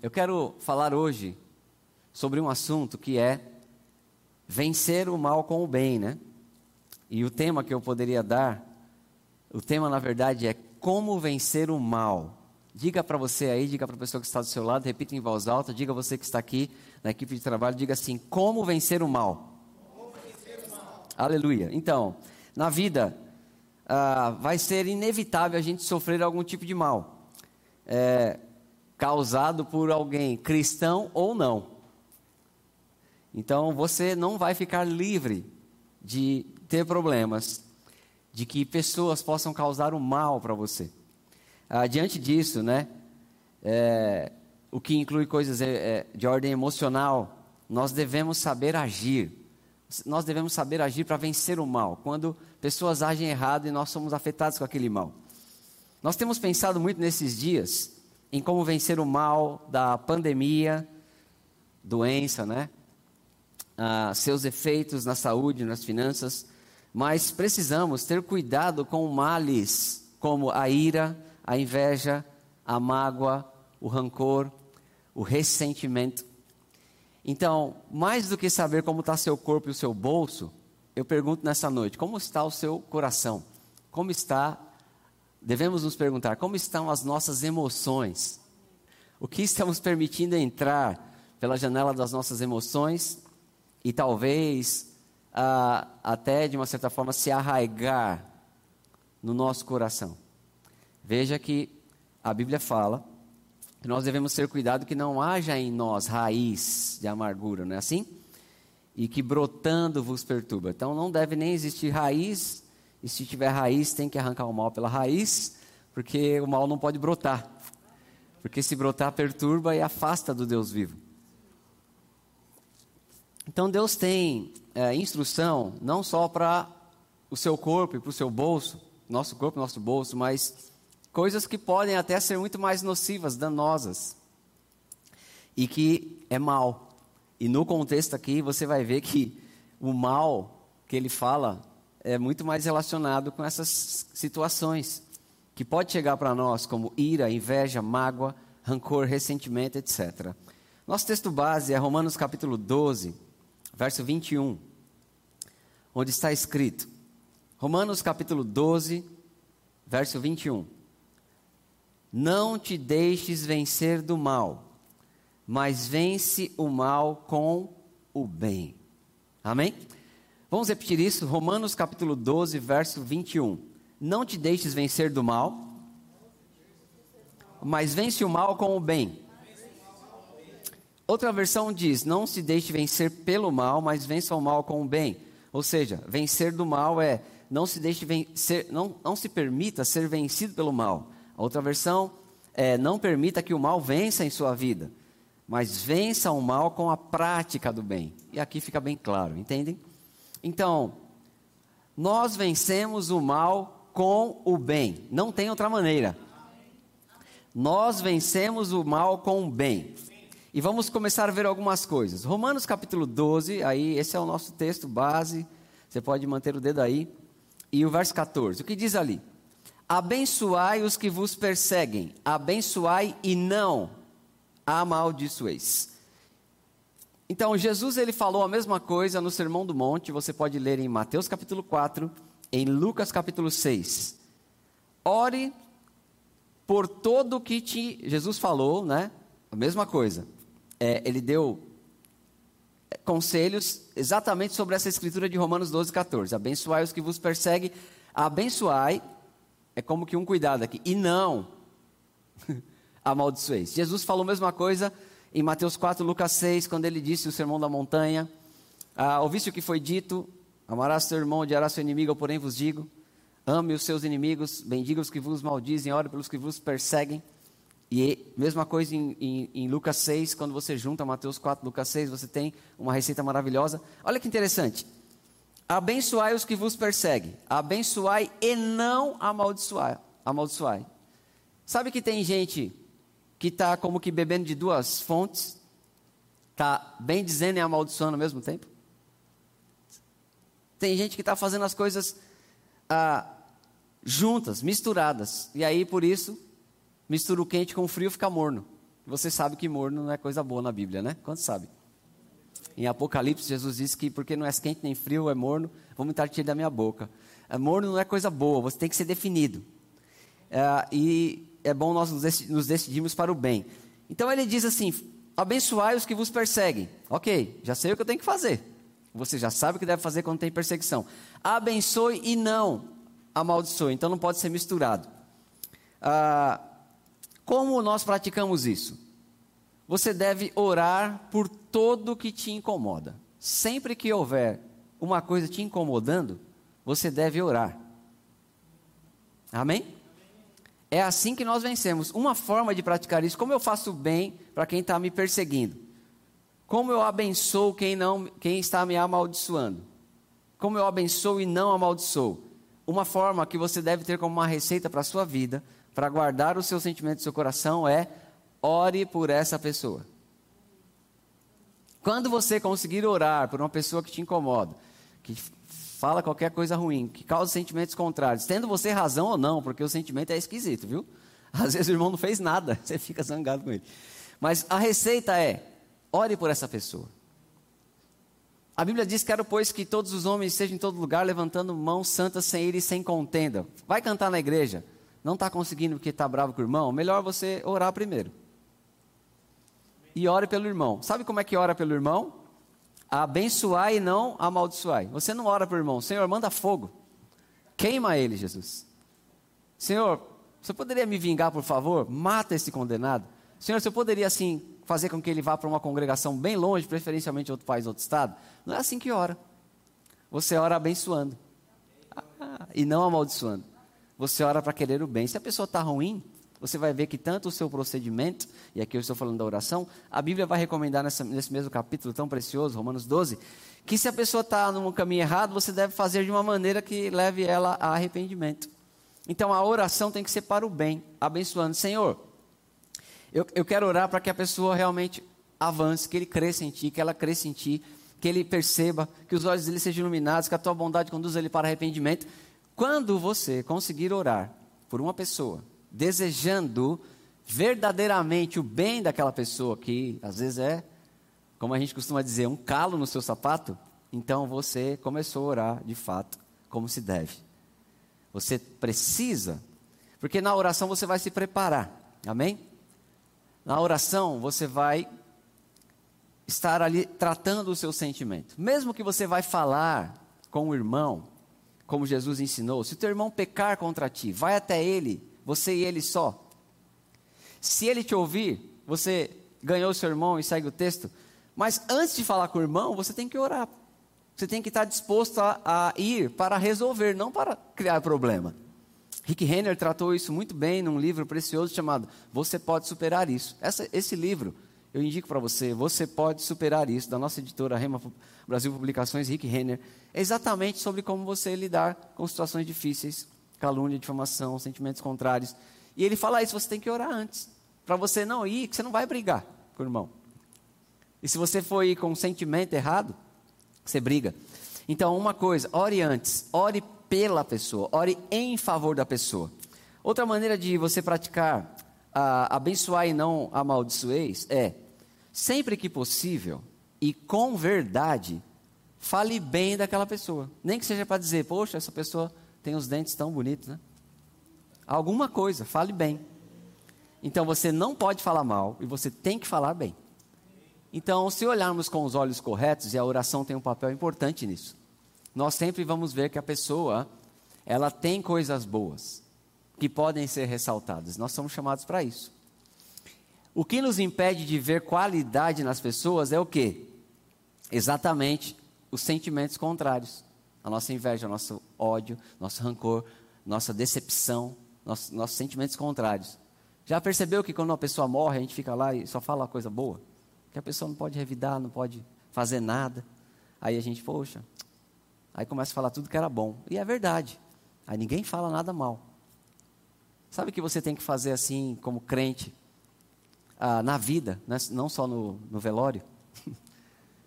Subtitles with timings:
[0.00, 1.36] Eu quero falar hoje
[2.12, 3.40] sobre um assunto que é
[4.46, 6.16] vencer o mal com o bem, né?
[7.10, 8.64] E o tema que eu poderia dar,
[9.52, 12.38] o tema na verdade é como vencer o mal.
[12.72, 15.20] Diga para você aí, diga para a pessoa que está do seu lado, repita em
[15.20, 16.70] voz alta, diga você que está aqui
[17.02, 19.52] na equipe de trabalho, diga assim: como vencer o mal.
[20.24, 21.06] Vencer o mal.
[21.16, 21.70] Aleluia.
[21.72, 22.14] Então,
[22.54, 23.18] na vida,
[23.84, 27.32] ah, vai ser inevitável a gente sofrer algum tipo de mal.
[27.84, 28.38] É,
[28.98, 31.78] causado por alguém cristão ou não.
[33.32, 35.46] Então você não vai ficar livre
[36.02, 37.64] de ter problemas,
[38.32, 40.90] de que pessoas possam causar o mal para você.
[41.70, 42.88] Ah, diante disso, né,
[43.62, 44.32] é,
[44.70, 47.38] o que inclui coisas é, é, de ordem emocional,
[47.68, 49.30] nós devemos saber agir.
[50.04, 52.00] Nós devemos saber agir para vencer o mal.
[52.02, 55.12] Quando pessoas agem errado e nós somos afetados com aquele mal.
[56.02, 57.97] Nós temos pensado muito nesses dias
[58.32, 60.86] em como vencer o mal da pandemia,
[61.82, 62.68] doença, né?
[63.76, 66.46] Ah, seus efeitos na saúde, nas finanças,
[66.92, 72.24] mas precisamos ter cuidado com males como a ira, a inveja,
[72.66, 74.50] a mágoa, o rancor,
[75.14, 76.24] o ressentimento.
[77.24, 80.52] Então, mais do que saber como está seu corpo e o seu bolso,
[80.94, 83.44] eu pergunto nessa noite: como está o seu coração?
[83.90, 84.58] Como está
[85.40, 88.40] devemos nos perguntar como estão as nossas emoções.
[89.20, 91.08] O que estamos permitindo entrar
[91.40, 93.22] pela janela das nossas emoções
[93.84, 94.94] e talvez
[95.32, 98.24] ah, até de uma certa forma se arraigar
[99.22, 100.16] no nosso coração.
[101.02, 101.70] Veja que
[102.22, 103.04] a Bíblia fala
[103.80, 107.78] que nós devemos ter cuidado que não haja em nós raiz de amargura, não é
[107.78, 108.06] assim?
[108.96, 110.70] E que brotando vos perturba.
[110.70, 112.64] Então não deve nem existir raiz
[113.02, 115.56] e se tiver raiz, tem que arrancar o mal pela raiz,
[115.94, 117.48] porque o mal não pode brotar.
[118.42, 120.96] Porque se brotar, perturba e afasta do Deus vivo.
[123.46, 126.68] Então Deus tem é, instrução não só para
[127.30, 130.70] o seu corpo e para o seu bolso, nosso corpo nosso bolso, mas
[131.12, 134.16] coisas que podem até ser muito mais nocivas, danosas.
[135.56, 136.90] E que é mal.
[137.40, 139.40] E no contexto aqui você vai ver que
[139.80, 141.62] o mal que ele fala
[142.08, 145.02] é muito mais relacionado com essas situações
[145.54, 150.34] que pode chegar para nós como ira, inveja, mágoa, rancor, ressentimento, etc.
[150.86, 153.14] Nosso texto base é Romanos capítulo 12,
[153.74, 154.56] verso 21,
[155.94, 156.88] onde está escrito:
[157.58, 159.04] Romanos capítulo 12,
[159.86, 160.66] verso 21.
[162.10, 164.78] Não te deixes vencer do mal,
[165.46, 167.70] mas vence o mal com
[168.14, 168.74] o bem.
[169.44, 169.74] Amém?
[170.50, 171.26] Vamos repetir isso?
[171.26, 173.58] Romanos capítulo 12, verso 21.
[174.00, 175.58] Não te deixes vencer do mal,
[177.62, 179.18] mas vence o mal com o bem.
[181.06, 184.86] Outra versão diz: Não se deixe vencer pelo mal, mas vença o mal com o
[184.86, 185.18] bem.
[185.52, 187.20] Ou seja, vencer do mal é
[187.50, 191.10] não se deixe vencer, não, não se permita ser vencido pelo mal.
[191.36, 192.10] A outra versão
[192.54, 194.90] é não permita que o mal vença em sua vida,
[195.46, 198.14] mas vença o mal com a prática do bem.
[198.32, 199.78] E aqui fica bem claro, entendem?
[200.42, 200.94] Então,
[201.96, 205.06] nós vencemos o mal com o bem.
[205.10, 206.16] Não tem outra maneira.
[207.54, 209.94] Nós vencemos o mal com o bem.
[210.54, 212.24] E vamos começar a ver algumas coisas.
[212.24, 215.46] Romanos capítulo 12, aí esse é o nosso texto base.
[215.88, 217.12] Você pode manter o dedo aí.
[217.72, 218.62] E o verso 14.
[218.62, 219.20] O que diz ali?
[219.88, 223.90] Abençoai os que vos perseguem, abençoai e não
[224.66, 225.97] amaldiçoeis.
[227.30, 230.88] Então, Jesus ele falou a mesma coisa no Sermão do Monte, você pode ler em
[230.88, 232.10] Mateus capítulo 4,
[232.50, 234.18] em Lucas capítulo 6.
[235.04, 235.52] Ore
[236.66, 239.10] por todo o que te, Jesus falou, né?
[239.50, 240.26] A mesma coisa.
[240.80, 241.62] É, ele deu
[243.04, 246.34] conselhos exatamente sobre essa escritura de Romanos 12, 14.
[246.34, 247.70] Abençoai os que vos perseguem.
[248.14, 249.02] Abençoai
[249.76, 250.80] é como que um cuidado aqui.
[250.84, 251.48] E não
[253.04, 253.74] amaldiçoeis.
[253.74, 254.92] Jesus falou a mesma coisa
[255.34, 258.28] em Mateus 4, Lucas 6, quando ele disse o sermão da montanha:
[258.96, 260.28] ah, Ouviste o que foi dito,
[260.66, 262.88] amarás seu irmão, odiarás seu inimigo, eu porém vos digo:
[263.46, 267.22] ame os seus inimigos, bendiga os que vos maldizem, ore pelos que vos perseguem.
[267.90, 272.10] E mesma coisa em, em, em, Lucas 6, quando você junta Mateus 4, Lucas 6,
[272.10, 273.80] você tem uma receita maravilhosa.
[274.04, 274.86] Olha que interessante.
[275.66, 279.98] Abençoai os que vos perseguem, abençoai e não amaldiçoai.
[280.24, 280.84] amaldiçoai.
[281.64, 282.72] Sabe que tem gente
[283.38, 285.58] que está como que bebendo de duas fontes,
[286.52, 288.66] está bem dizendo e amaldiçoando ao mesmo tempo.
[290.78, 292.16] Tem gente que está fazendo as coisas
[292.88, 293.26] ah,
[294.02, 296.38] juntas, misturadas, e aí por isso
[297.08, 298.64] mistura o quente com o frio fica morno.
[299.06, 301.16] Você sabe que morno não é coisa boa na Bíblia, né?
[301.22, 301.68] Quantos sabe?
[302.76, 306.28] Em Apocalipse, Jesus disse que porque não é quente nem frio, é morno, vou vomitar
[306.28, 307.08] te da minha boca.
[307.48, 309.64] É, morno não é coisa boa, você tem que ser definido.
[310.50, 312.10] É, e é bom nós
[312.48, 313.66] nos decidirmos para o bem.
[314.08, 314.92] Então ele diz assim:
[315.36, 316.88] abençoai os que vos perseguem.
[317.08, 318.62] Ok, já sei o que eu tenho que fazer.
[319.14, 321.06] Você já sabe o que deve fazer quando tem perseguição.
[321.42, 322.88] Abençoe e não
[323.34, 323.92] amaldiçoe.
[323.92, 325.08] Então não pode ser misturado.
[326.00, 326.60] Ah,
[327.44, 328.98] como nós praticamos isso?
[329.86, 333.16] Você deve orar por todo o que te incomoda.
[333.38, 334.60] Sempre que houver
[335.00, 336.38] uma coisa te incomodando,
[336.84, 337.78] você deve orar.
[339.50, 339.97] Amém?
[340.90, 342.10] É assim que nós vencemos.
[342.10, 345.76] Uma forma de praticar isso, como eu faço bem para quem está me perseguindo?
[346.66, 349.82] Como eu abençoo quem, não, quem está me amaldiçoando?
[350.58, 352.42] Como eu abençoo e não amaldiçoo?
[352.86, 355.62] Uma forma que você deve ter como uma receita para a sua vida,
[355.94, 358.08] para guardar os seus sentimentos do seu coração, é
[358.62, 360.04] ore por essa pessoa.
[362.02, 364.74] Quando você conseguir orar por uma pessoa que te incomoda,
[365.22, 365.36] que
[365.98, 369.88] fala qualquer coisa ruim, que causa sentimentos contrários, tendo você razão ou não, porque o
[369.88, 371.04] sentimento é esquisito, viu?
[371.52, 373.82] Às vezes o irmão não fez nada, você fica zangado com ele.
[374.40, 375.60] Mas a receita é:
[376.12, 377.08] ore por essa pessoa.
[378.76, 382.08] A Bíblia diz: Quero, pois, que todos os homens estejam em todo lugar levantando mãos
[382.08, 383.66] santas sem ir e sem contenda.
[383.86, 384.84] Vai cantar na igreja.
[385.24, 386.92] Não está conseguindo porque está bravo com o irmão?
[386.92, 388.30] Melhor você orar primeiro.
[390.14, 391.02] E ore pelo irmão.
[391.02, 392.37] Sabe como é que ora pelo irmão?
[393.10, 395.06] Abençoar e não amaldiçoar.
[395.08, 396.90] Você não ora para o irmão, Senhor, manda fogo,
[397.76, 398.86] queima ele, Jesus.
[399.76, 400.20] Senhor,
[400.60, 402.10] você poderia me vingar, por favor?
[402.10, 403.26] Mata esse condenado.
[403.58, 407.50] Senhor, você poderia assim fazer com que ele vá para uma congregação bem longe, preferencialmente
[407.50, 408.34] outro país, outro estado?
[408.64, 409.38] Não é assim que ora.
[410.30, 411.38] Você ora abençoando
[412.40, 413.64] ah, e não amaldiçoando.
[414.16, 415.26] Você ora para querer o bem.
[415.26, 416.22] Se a pessoa está ruim,
[416.60, 419.86] você vai ver que tanto o seu procedimento, e aqui eu estou falando da oração,
[420.10, 423.38] a Bíblia vai recomendar nessa, nesse mesmo capítulo tão precioso, Romanos 12,
[423.86, 427.10] que se a pessoa está num caminho errado, você deve fazer de uma maneira que
[427.10, 428.68] leve ela a arrependimento.
[429.28, 431.74] Então a oração tem que ser para o bem, abençoando.
[431.74, 432.18] Senhor,
[433.32, 435.22] eu, eu quero orar para que a pessoa realmente
[435.60, 437.82] avance, que ele cresça em Ti, que ela cresça em Ti,
[438.20, 441.48] que ele perceba, que os olhos dele sejam iluminados, que a Tua bondade conduza ele
[441.48, 442.26] para arrependimento.
[442.74, 444.52] Quando você conseguir orar
[444.88, 447.00] por uma pessoa, desejando
[447.46, 450.84] verdadeiramente o bem daquela pessoa, que às vezes é,
[451.58, 453.76] como a gente costuma dizer, um calo no seu sapato,
[454.12, 456.38] então você começou a orar de fato,
[456.68, 457.36] como se deve.
[458.32, 459.62] Você precisa,
[460.20, 462.58] porque na oração você vai se preparar, amém?
[463.64, 465.08] Na oração você vai
[466.46, 468.54] estar ali tratando o seu sentimento.
[468.58, 470.14] Mesmo que você vai falar
[470.50, 471.24] com o irmão,
[471.86, 475.82] como Jesus ensinou, se o teu irmão pecar contra ti, vai até ele você e
[475.82, 476.46] ele só.
[477.58, 479.30] Se ele te ouvir, você
[479.62, 481.10] ganhou seu irmão e segue o texto.
[481.56, 483.66] Mas antes de falar com o irmão, você tem que orar.
[484.36, 488.54] Você tem que estar disposto a, a ir para resolver, não para criar problema.
[489.24, 493.56] Rick Renner tratou isso muito bem num livro precioso chamado Você Pode Superar Isso.
[493.58, 494.54] Essa, esse livro,
[494.92, 498.02] eu indico para você, Você Pode Superar Isso, da nossa editora Rema
[498.46, 499.80] Brasil Publicações, Rick Renner,
[500.12, 503.26] é exatamente sobre como você lidar com situações difíceis
[503.58, 505.54] calúnia, difamação, sentimentos contrários.
[505.96, 507.50] E ele fala isso, você tem que orar antes.
[507.84, 509.44] Para você não ir, que você não vai brigar
[509.76, 510.10] com o irmão.
[511.22, 513.14] E se você for ir com um sentimento errado,
[513.84, 514.34] você briga.
[514.88, 519.50] Então, uma coisa, ore antes, ore pela pessoa, ore em favor da pessoa.
[520.02, 521.76] Outra maneira de você praticar
[522.12, 524.74] a, abençoar e não amaldiçoeis é,
[525.32, 526.62] sempre que possível
[527.00, 528.42] e com verdade,
[528.98, 530.50] fale bem daquela pessoa.
[530.62, 533.78] Nem que seja para dizer, poxa, essa pessoa tem os dentes tão bonitos, né?
[534.86, 536.20] Alguma coisa, fale bem.
[537.22, 539.94] Então você não pode falar mal e você tem que falar bem.
[540.92, 544.74] Então, se olharmos com os olhos corretos, e a oração tem um papel importante nisso,
[545.34, 547.06] nós sempre vamos ver que a pessoa,
[547.66, 549.22] ela tem coisas boas
[549.78, 551.18] que podem ser ressaltadas.
[551.18, 552.32] Nós somos chamados para isso.
[553.54, 556.86] O que nos impede de ver qualidade nas pessoas é o quê?
[557.70, 558.56] Exatamente
[558.90, 560.24] os sentimentos contrários
[560.62, 563.04] a nossa inveja, o nosso ódio, nosso rancor,
[563.44, 566.38] nossa decepção, nossos, sentimentos contrários.
[566.84, 569.68] Já percebeu que quando uma pessoa morre, a gente fica lá e só fala coisa
[569.68, 570.00] boa?
[570.50, 573.04] Que a pessoa não pode revidar, não pode fazer nada.
[573.60, 574.42] Aí a gente, poxa,
[575.34, 576.56] aí começa a falar tudo que era bom.
[576.70, 577.38] E é verdade.
[577.86, 579.00] Aí ninguém fala nada mal.
[580.30, 582.54] Sabe o que você tem que fazer assim, como crente,
[583.58, 584.56] ah, na vida, né?
[584.70, 586.02] não só no, no velório?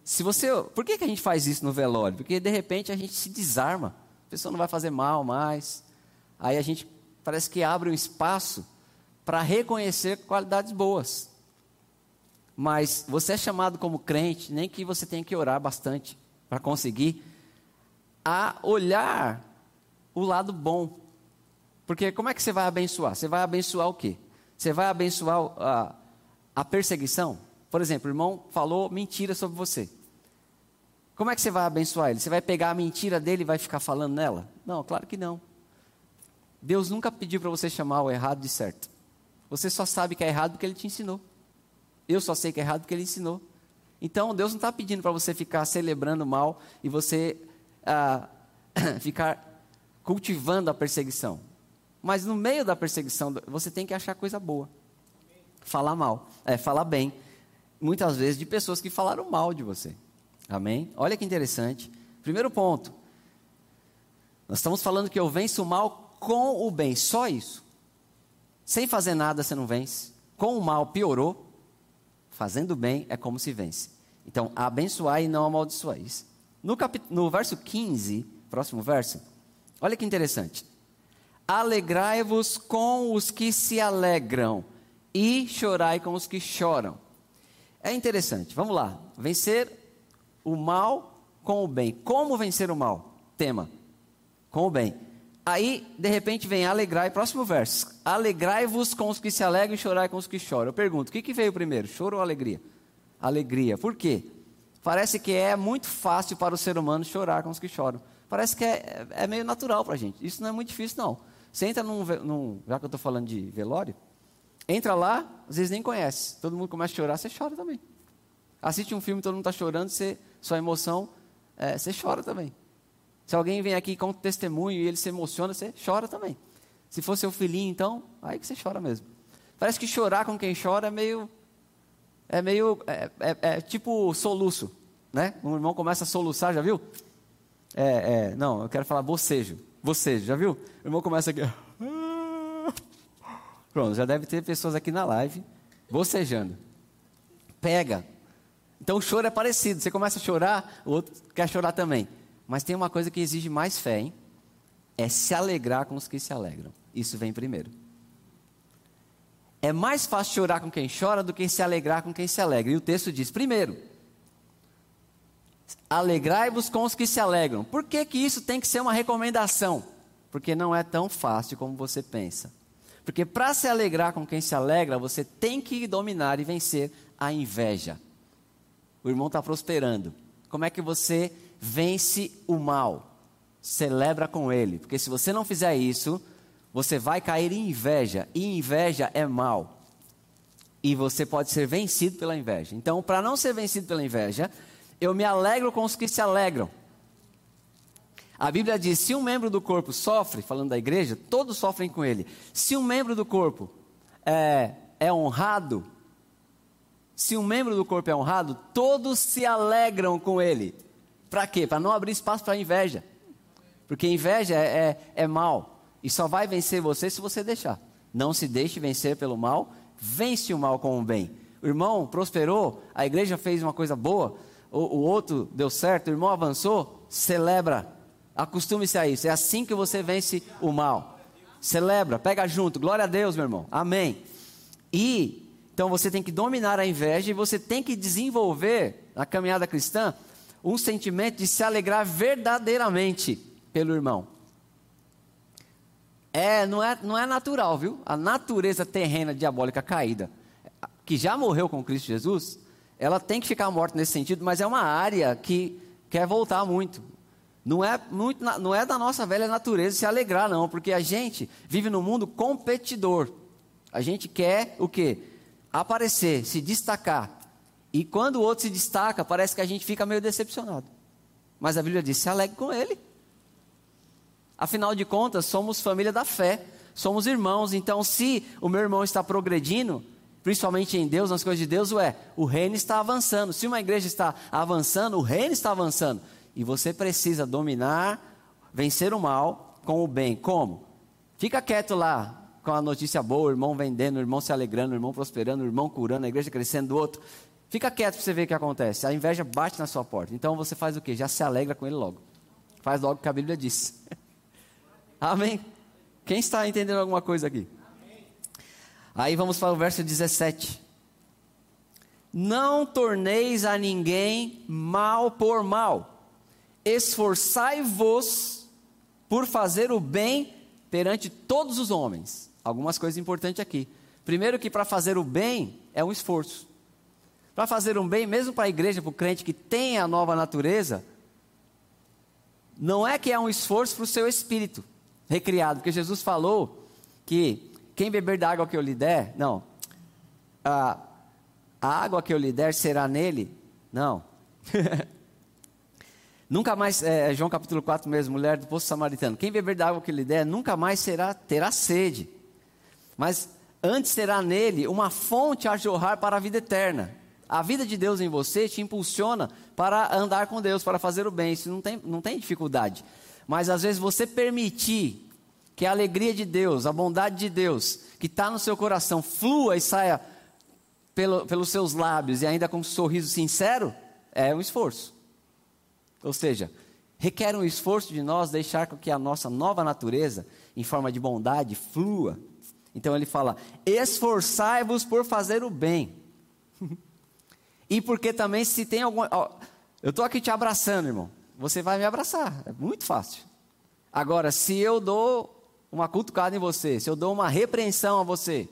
[0.04, 2.18] Se você, por que, que a gente faz isso no velório?
[2.18, 3.96] Porque de repente a gente se desarma,
[4.28, 5.84] a pessoa não vai fazer mal mais.
[6.40, 6.88] Aí a gente
[7.24, 8.66] parece que abre um espaço
[9.24, 11.30] para reconhecer qualidades boas.
[12.56, 16.18] Mas você é chamado como crente, nem que você tenha que orar bastante
[16.50, 17.24] para conseguir,
[18.26, 19.42] a olhar
[20.14, 21.00] o lado bom.
[21.86, 23.16] Porque como é que você vai abençoar?
[23.16, 24.18] Você vai abençoar o quê?
[24.58, 25.96] Você vai abençoar a,
[26.56, 27.38] a perseguição?
[27.72, 29.90] Por exemplo, o irmão falou mentira sobre você.
[31.16, 32.20] Como é que você vai abençoar ele?
[32.20, 34.48] Você vai pegar a mentira dele e vai ficar falando nela?
[34.66, 35.40] Não, claro que não.
[36.62, 38.90] Deus nunca pediu para você chamar o errado de certo.
[39.50, 41.20] Você só sabe que é errado porque ele te ensinou.
[42.08, 43.42] Eu só sei que é errado porque ele ensinou.
[44.02, 47.38] Então, Deus não está pedindo para você ficar celebrando mal e você
[47.86, 48.28] ah,
[49.00, 49.64] ficar
[50.04, 51.40] cultivando a perseguição.
[52.02, 54.68] Mas no meio da perseguição, você tem que achar coisa boa.
[55.62, 57.14] Falar mal, é, falar bem.
[57.82, 59.96] Muitas vezes de pessoas que falaram mal de você.
[60.48, 60.92] Amém?
[60.96, 61.92] Olha que interessante.
[62.22, 62.94] Primeiro ponto.
[64.48, 67.64] Nós estamos falando que eu venço o mal com o bem, só isso.
[68.64, 70.12] Sem fazer nada você não vence.
[70.38, 71.48] Com o mal piorou.
[72.30, 73.90] Fazendo bem é como se vence.
[74.26, 75.98] Então, abençoar e não amaldiçoar.
[76.62, 77.02] No, cap...
[77.10, 79.22] no verso 15, próximo verso,
[79.80, 80.66] olha que interessante.
[81.48, 84.64] Alegrai-vos com os que se alegram
[85.14, 86.98] e chorai com os que choram.
[87.84, 89.00] É interessante, vamos lá.
[89.18, 89.72] Vencer
[90.44, 91.92] o mal com o bem.
[91.92, 93.16] Como vencer o mal?
[93.38, 93.70] Tema.
[94.50, 94.96] Com o bem.
[95.46, 98.00] Aí, de repente, vem alegrai, próximo verso.
[98.06, 100.68] Alegrai-vos com os que se alegram e chorai com os que choram.
[100.68, 102.62] Eu pergunto, o que, que veio primeiro, choro ou alegria?
[103.20, 103.78] Alegria.
[103.78, 104.24] Por quê?
[104.84, 108.02] Parece que é muito fácil para o ser humano chorar com os que choram.
[108.30, 110.26] Parece que é, é meio natural para a gente.
[110.26, 111.18] Isso não é muito difícil, não.
[111.52, 113.96] Você entra num, num já que eu estou falando de velório,
[114.72, 116.38] entra lá, às vezes nem conhece.
[116.42, 117.80] Todo mundo começa a chorar, você chora também.
[118.62, 121.10] Assiste um filme, todo mundo está chorando, você, sua emoção,
[121.58, 122.54] é, você chora também.
[123.26, 126.38] Se alguém vem aqui com testemunho e ele se emociona, você chora também.
[126.90, 129.08] Se for seu filhinho, então, aí que você chora mesmo.
[129.58, 131.30] Parece que chorar com quem chora é meio.
[132.28, 132.80] É meio.
[132.88, 134.72] É, é, é tipo soluço.
[135.14, 135.34] Né?
[135.44, 136.82] Um irmão começa a soluçar, já viu?
[137.76, 139.58] É, é, não, eu quero falar bocejo.
[139.84, 140.58] Você, já viu?
[140.84, 141.42] O irmão começa aqui.
[143.74, 145.44] Pronto, já deve ter pessoas aqui na live
[145.90, 146.58] bocejando.
[147.60, 148.06] Pega.
[148.82, 149.80] Então o choro é parecido.
[149.80, 152.08] Você começa a chorar, o outro quer chorar também.
[152.48, 154.14] Mas tem uma coisa que exige mais fé, hein?
[154.98, 156.74] É se alegrar com os que se alegram.
[156.94, 157.72] Isso vem primeiro.
[159.62, 162.72] É mais fácil chorar com quem chora do que se alegrar com quem se alegra.
[162.72, 163.78] E o texto diz: primeiro,
[165.90, 167.64] Alegrai-vos com os que se alegram.
[167.64, 169.84] Por que, que isso tem que ser uma recomendação?
[170.32, 172.52] Porque não é tão fácil como você pensa.
[173.04, 177.32] Porque para se alegrar com quem se alegra, você tem que dominar e vencer a
[177.32, 178.00] inveja.
[179.04, 180.14] O irmão está prosperando.
[180.50, 183.16] Como é que você vence o mal?
[183.62, 184.80] Celebra com ele.
[184.80, 186.22] Porque se você não fizer isso,
[186.74, 188.28] você vai cair em inveja.
[188.34, 189.82] E inveja é mal.
[190.84, 192.76] E você pode ser vencido pela inveja.
[192.76, 194.50] Então, para não ser vencido pela inveja,
[195.00, 196.70] eu me alegro com os que se alegram.
[198.42, 202.04] A Bíblia diz: se um membro do corpo sofre, falando da igreja, todos sofrem com
[202.04, 202.26] ele.
[202.52, 203.70] Se um membro do corpo
[204.26, 205.86] é, é honrado,
[207.16, 210.74] se um membro do corpo é honrado, todos se alegram com ele.
[211.30, 211.68] Para quê?
[211.68, 213.04] Para não abrir espaço para inveja.
[213.88, 215.80] Porque inveja é, é, é mal.
[216.02, 217.80] E só vai vencer você se você deixar.
[218.12, 221.30] Não se deixe vencer pelo mal, vence o mal com o bem.
[221.62, 224.36] O irmão prosperou, a igreja fez uma coisa boa,
[224.72, 228.01] o, o outro deu certo, o irmão avançou, celebra.
[228.36, 229.28] Acostume-se a isso.
[229.28, 231.20] É assim que você vence o mal.
[231.60, 232.80] Celebra, pega junto.
[232.80, 233.68] Glória a Deus, meu irmão.
[233.72, 234.24] Amém.
[234.92, 235.42] E
[235.74, 240.14] então você tem que dominar a inveja e você tem que desenvolver na caminhada cristã
[240.64, 243.36] um sentimento de se alegrar verdadeiramente
[243.74, 244.28] pelo irmão.
[246.34, 248.00] É, não é, não é natural, viu?
[248.06, 250.30] A natureza terrena diabólica caída,
[251.06, 252.60] que já morreu com Cristo Jesus,
[253.00, 257.02] ela tem que ficar morta nesse sentido, mas é uma área que quer voltar muito.
[257.64, 261.50] Não é, muito, não é da nossa velha natureza se alegrar, não, porque a gente
[261.68, 263.30] vive num mundo competidor.
[263.92, 265.20] A gente quer o quê?
[265.72, 267.30] Aparecer, se destacar.
[267.94, 270.88] E quando o outro se destaca, parece que a gente fica meio decepcionado.
[271.60, 272.98] Mas a Bíblia diz: se alegre com ele.
[274.58, 276.64] Afinal de contas, somos família da fé,
[276.96, 277.74] somos irmãos.
[277.74, 280.04] Então, se o meu irmão está progredindo,
[280.44, 283.54] principalmente em Deus, nas coisas de Deus, é o reino está avançando.
[283.54, 286.22] Se uma igreja está avançando, o reino está avançando.
[286.56, 288.38] E você precisa dominar,
[288.74, 290.36] vencer o mal com o bem.
[290.36, 290.86] Como?
[291.38, 294.96] Fica quieto lá com a notícia boa, o irmão vendendo, o irmão se alegrando, o
[294.96, 297.22] irmão prosperando, o irmão curando, a igreja crescendo do outro.
[297.70, 299.08] Fica quieto para você ver o que acontece.
[299.08, 300.34] A inveja bate na sua porta.
[300.36, 301.16] Então você faz o quê?
[301.16, 302.22] Já se alegra com ele logo.
[302.82, 304.04] Faz logo o que a Bíblia diz.
[305.20, 305.60] Amém?
[306.26, 307.68] Quem está entendendo alguma coisa aqui?
[309.16, 310.82] Aí vamos para o verso 17.
[312.34, 316.21] não torneis a ninguém mal por mal.
[316.84, 318.68] Esforçai-vos
[319.30, 320.54] por fazer o bem
[320.90, 322.50] perante todos os homens.
[322.64, 323.88] Algumas coisas importantes aqui.
[324.26, 326.68] Primeiro que para fazer o bem é um esforço.
[327.56, 330.36] Para fazer um bem, mesmo para a igreja, para o crente que tem a nova
[330.36, 331.04] natureza,
[332.78, 334.84] não é que é um esforço para o seu espírito
[335.30, 336.88] recriado, porque Jesus falou
[337.26, 339.64] que quem beber da água que eu lhe der, não,
[340.64, 340.98] a,
[341.82, 343.50] a água que eu lhe der será nele,
[343.94, 344.24] não.
[346.52, 350.02] nunca mais, é, João capítulo 4 mesmo, mulher do poço samaritano, quem beber da água
[350.02, 352.30] que lhe der, nunca mais será, terá sede,
[353.16, 353.50] mas
[353.82, 357.16] antes terá nele uma fonte a jorrar para a vida eterna.
[357.48, 361.32] A vida de Deus em você te impulsiona para andar com Deus, para fazer o
[361.32, 361.52] bem.
[361.52, 363.04] Isso não tem, não tem dificuldade.
[363.46, 365.30] Mas às vezes você permitir
[365.76, 369.76] que a alegria de Deus, a bondade de Deus, que está no seu coração, flua
[369.76, 370.22] e saia
[371.14, 373.94] pelo, pelos seus lábios e ainda com um sorriso sincero,
[374.32, 375.14] é um esforço.
[376.24, 376.72] Ou seja,
[377.18, 381.20] requer um esforço de nós deixar com que a nossa nova natureza, em forma de
[381.20, 382.40] bondade, flua.
[382.94, 386.16] Então ele fala: esforçai-vos por fazer o bem.
[387.94, 389.28] E porque também se tem alguma.
[389.30, 389.50] Ó,
[390.02, 391.30] eu estou aqui te abraçando, irmão.
[391.60, 392.64] Você vai me abraçar.
[392.66, 393.44] É muito fácil.
[394.14, 395.62] Agora, se eu dou
[395.92, 398.70] uma cutucada em você, se eu dou uma repreensão a você,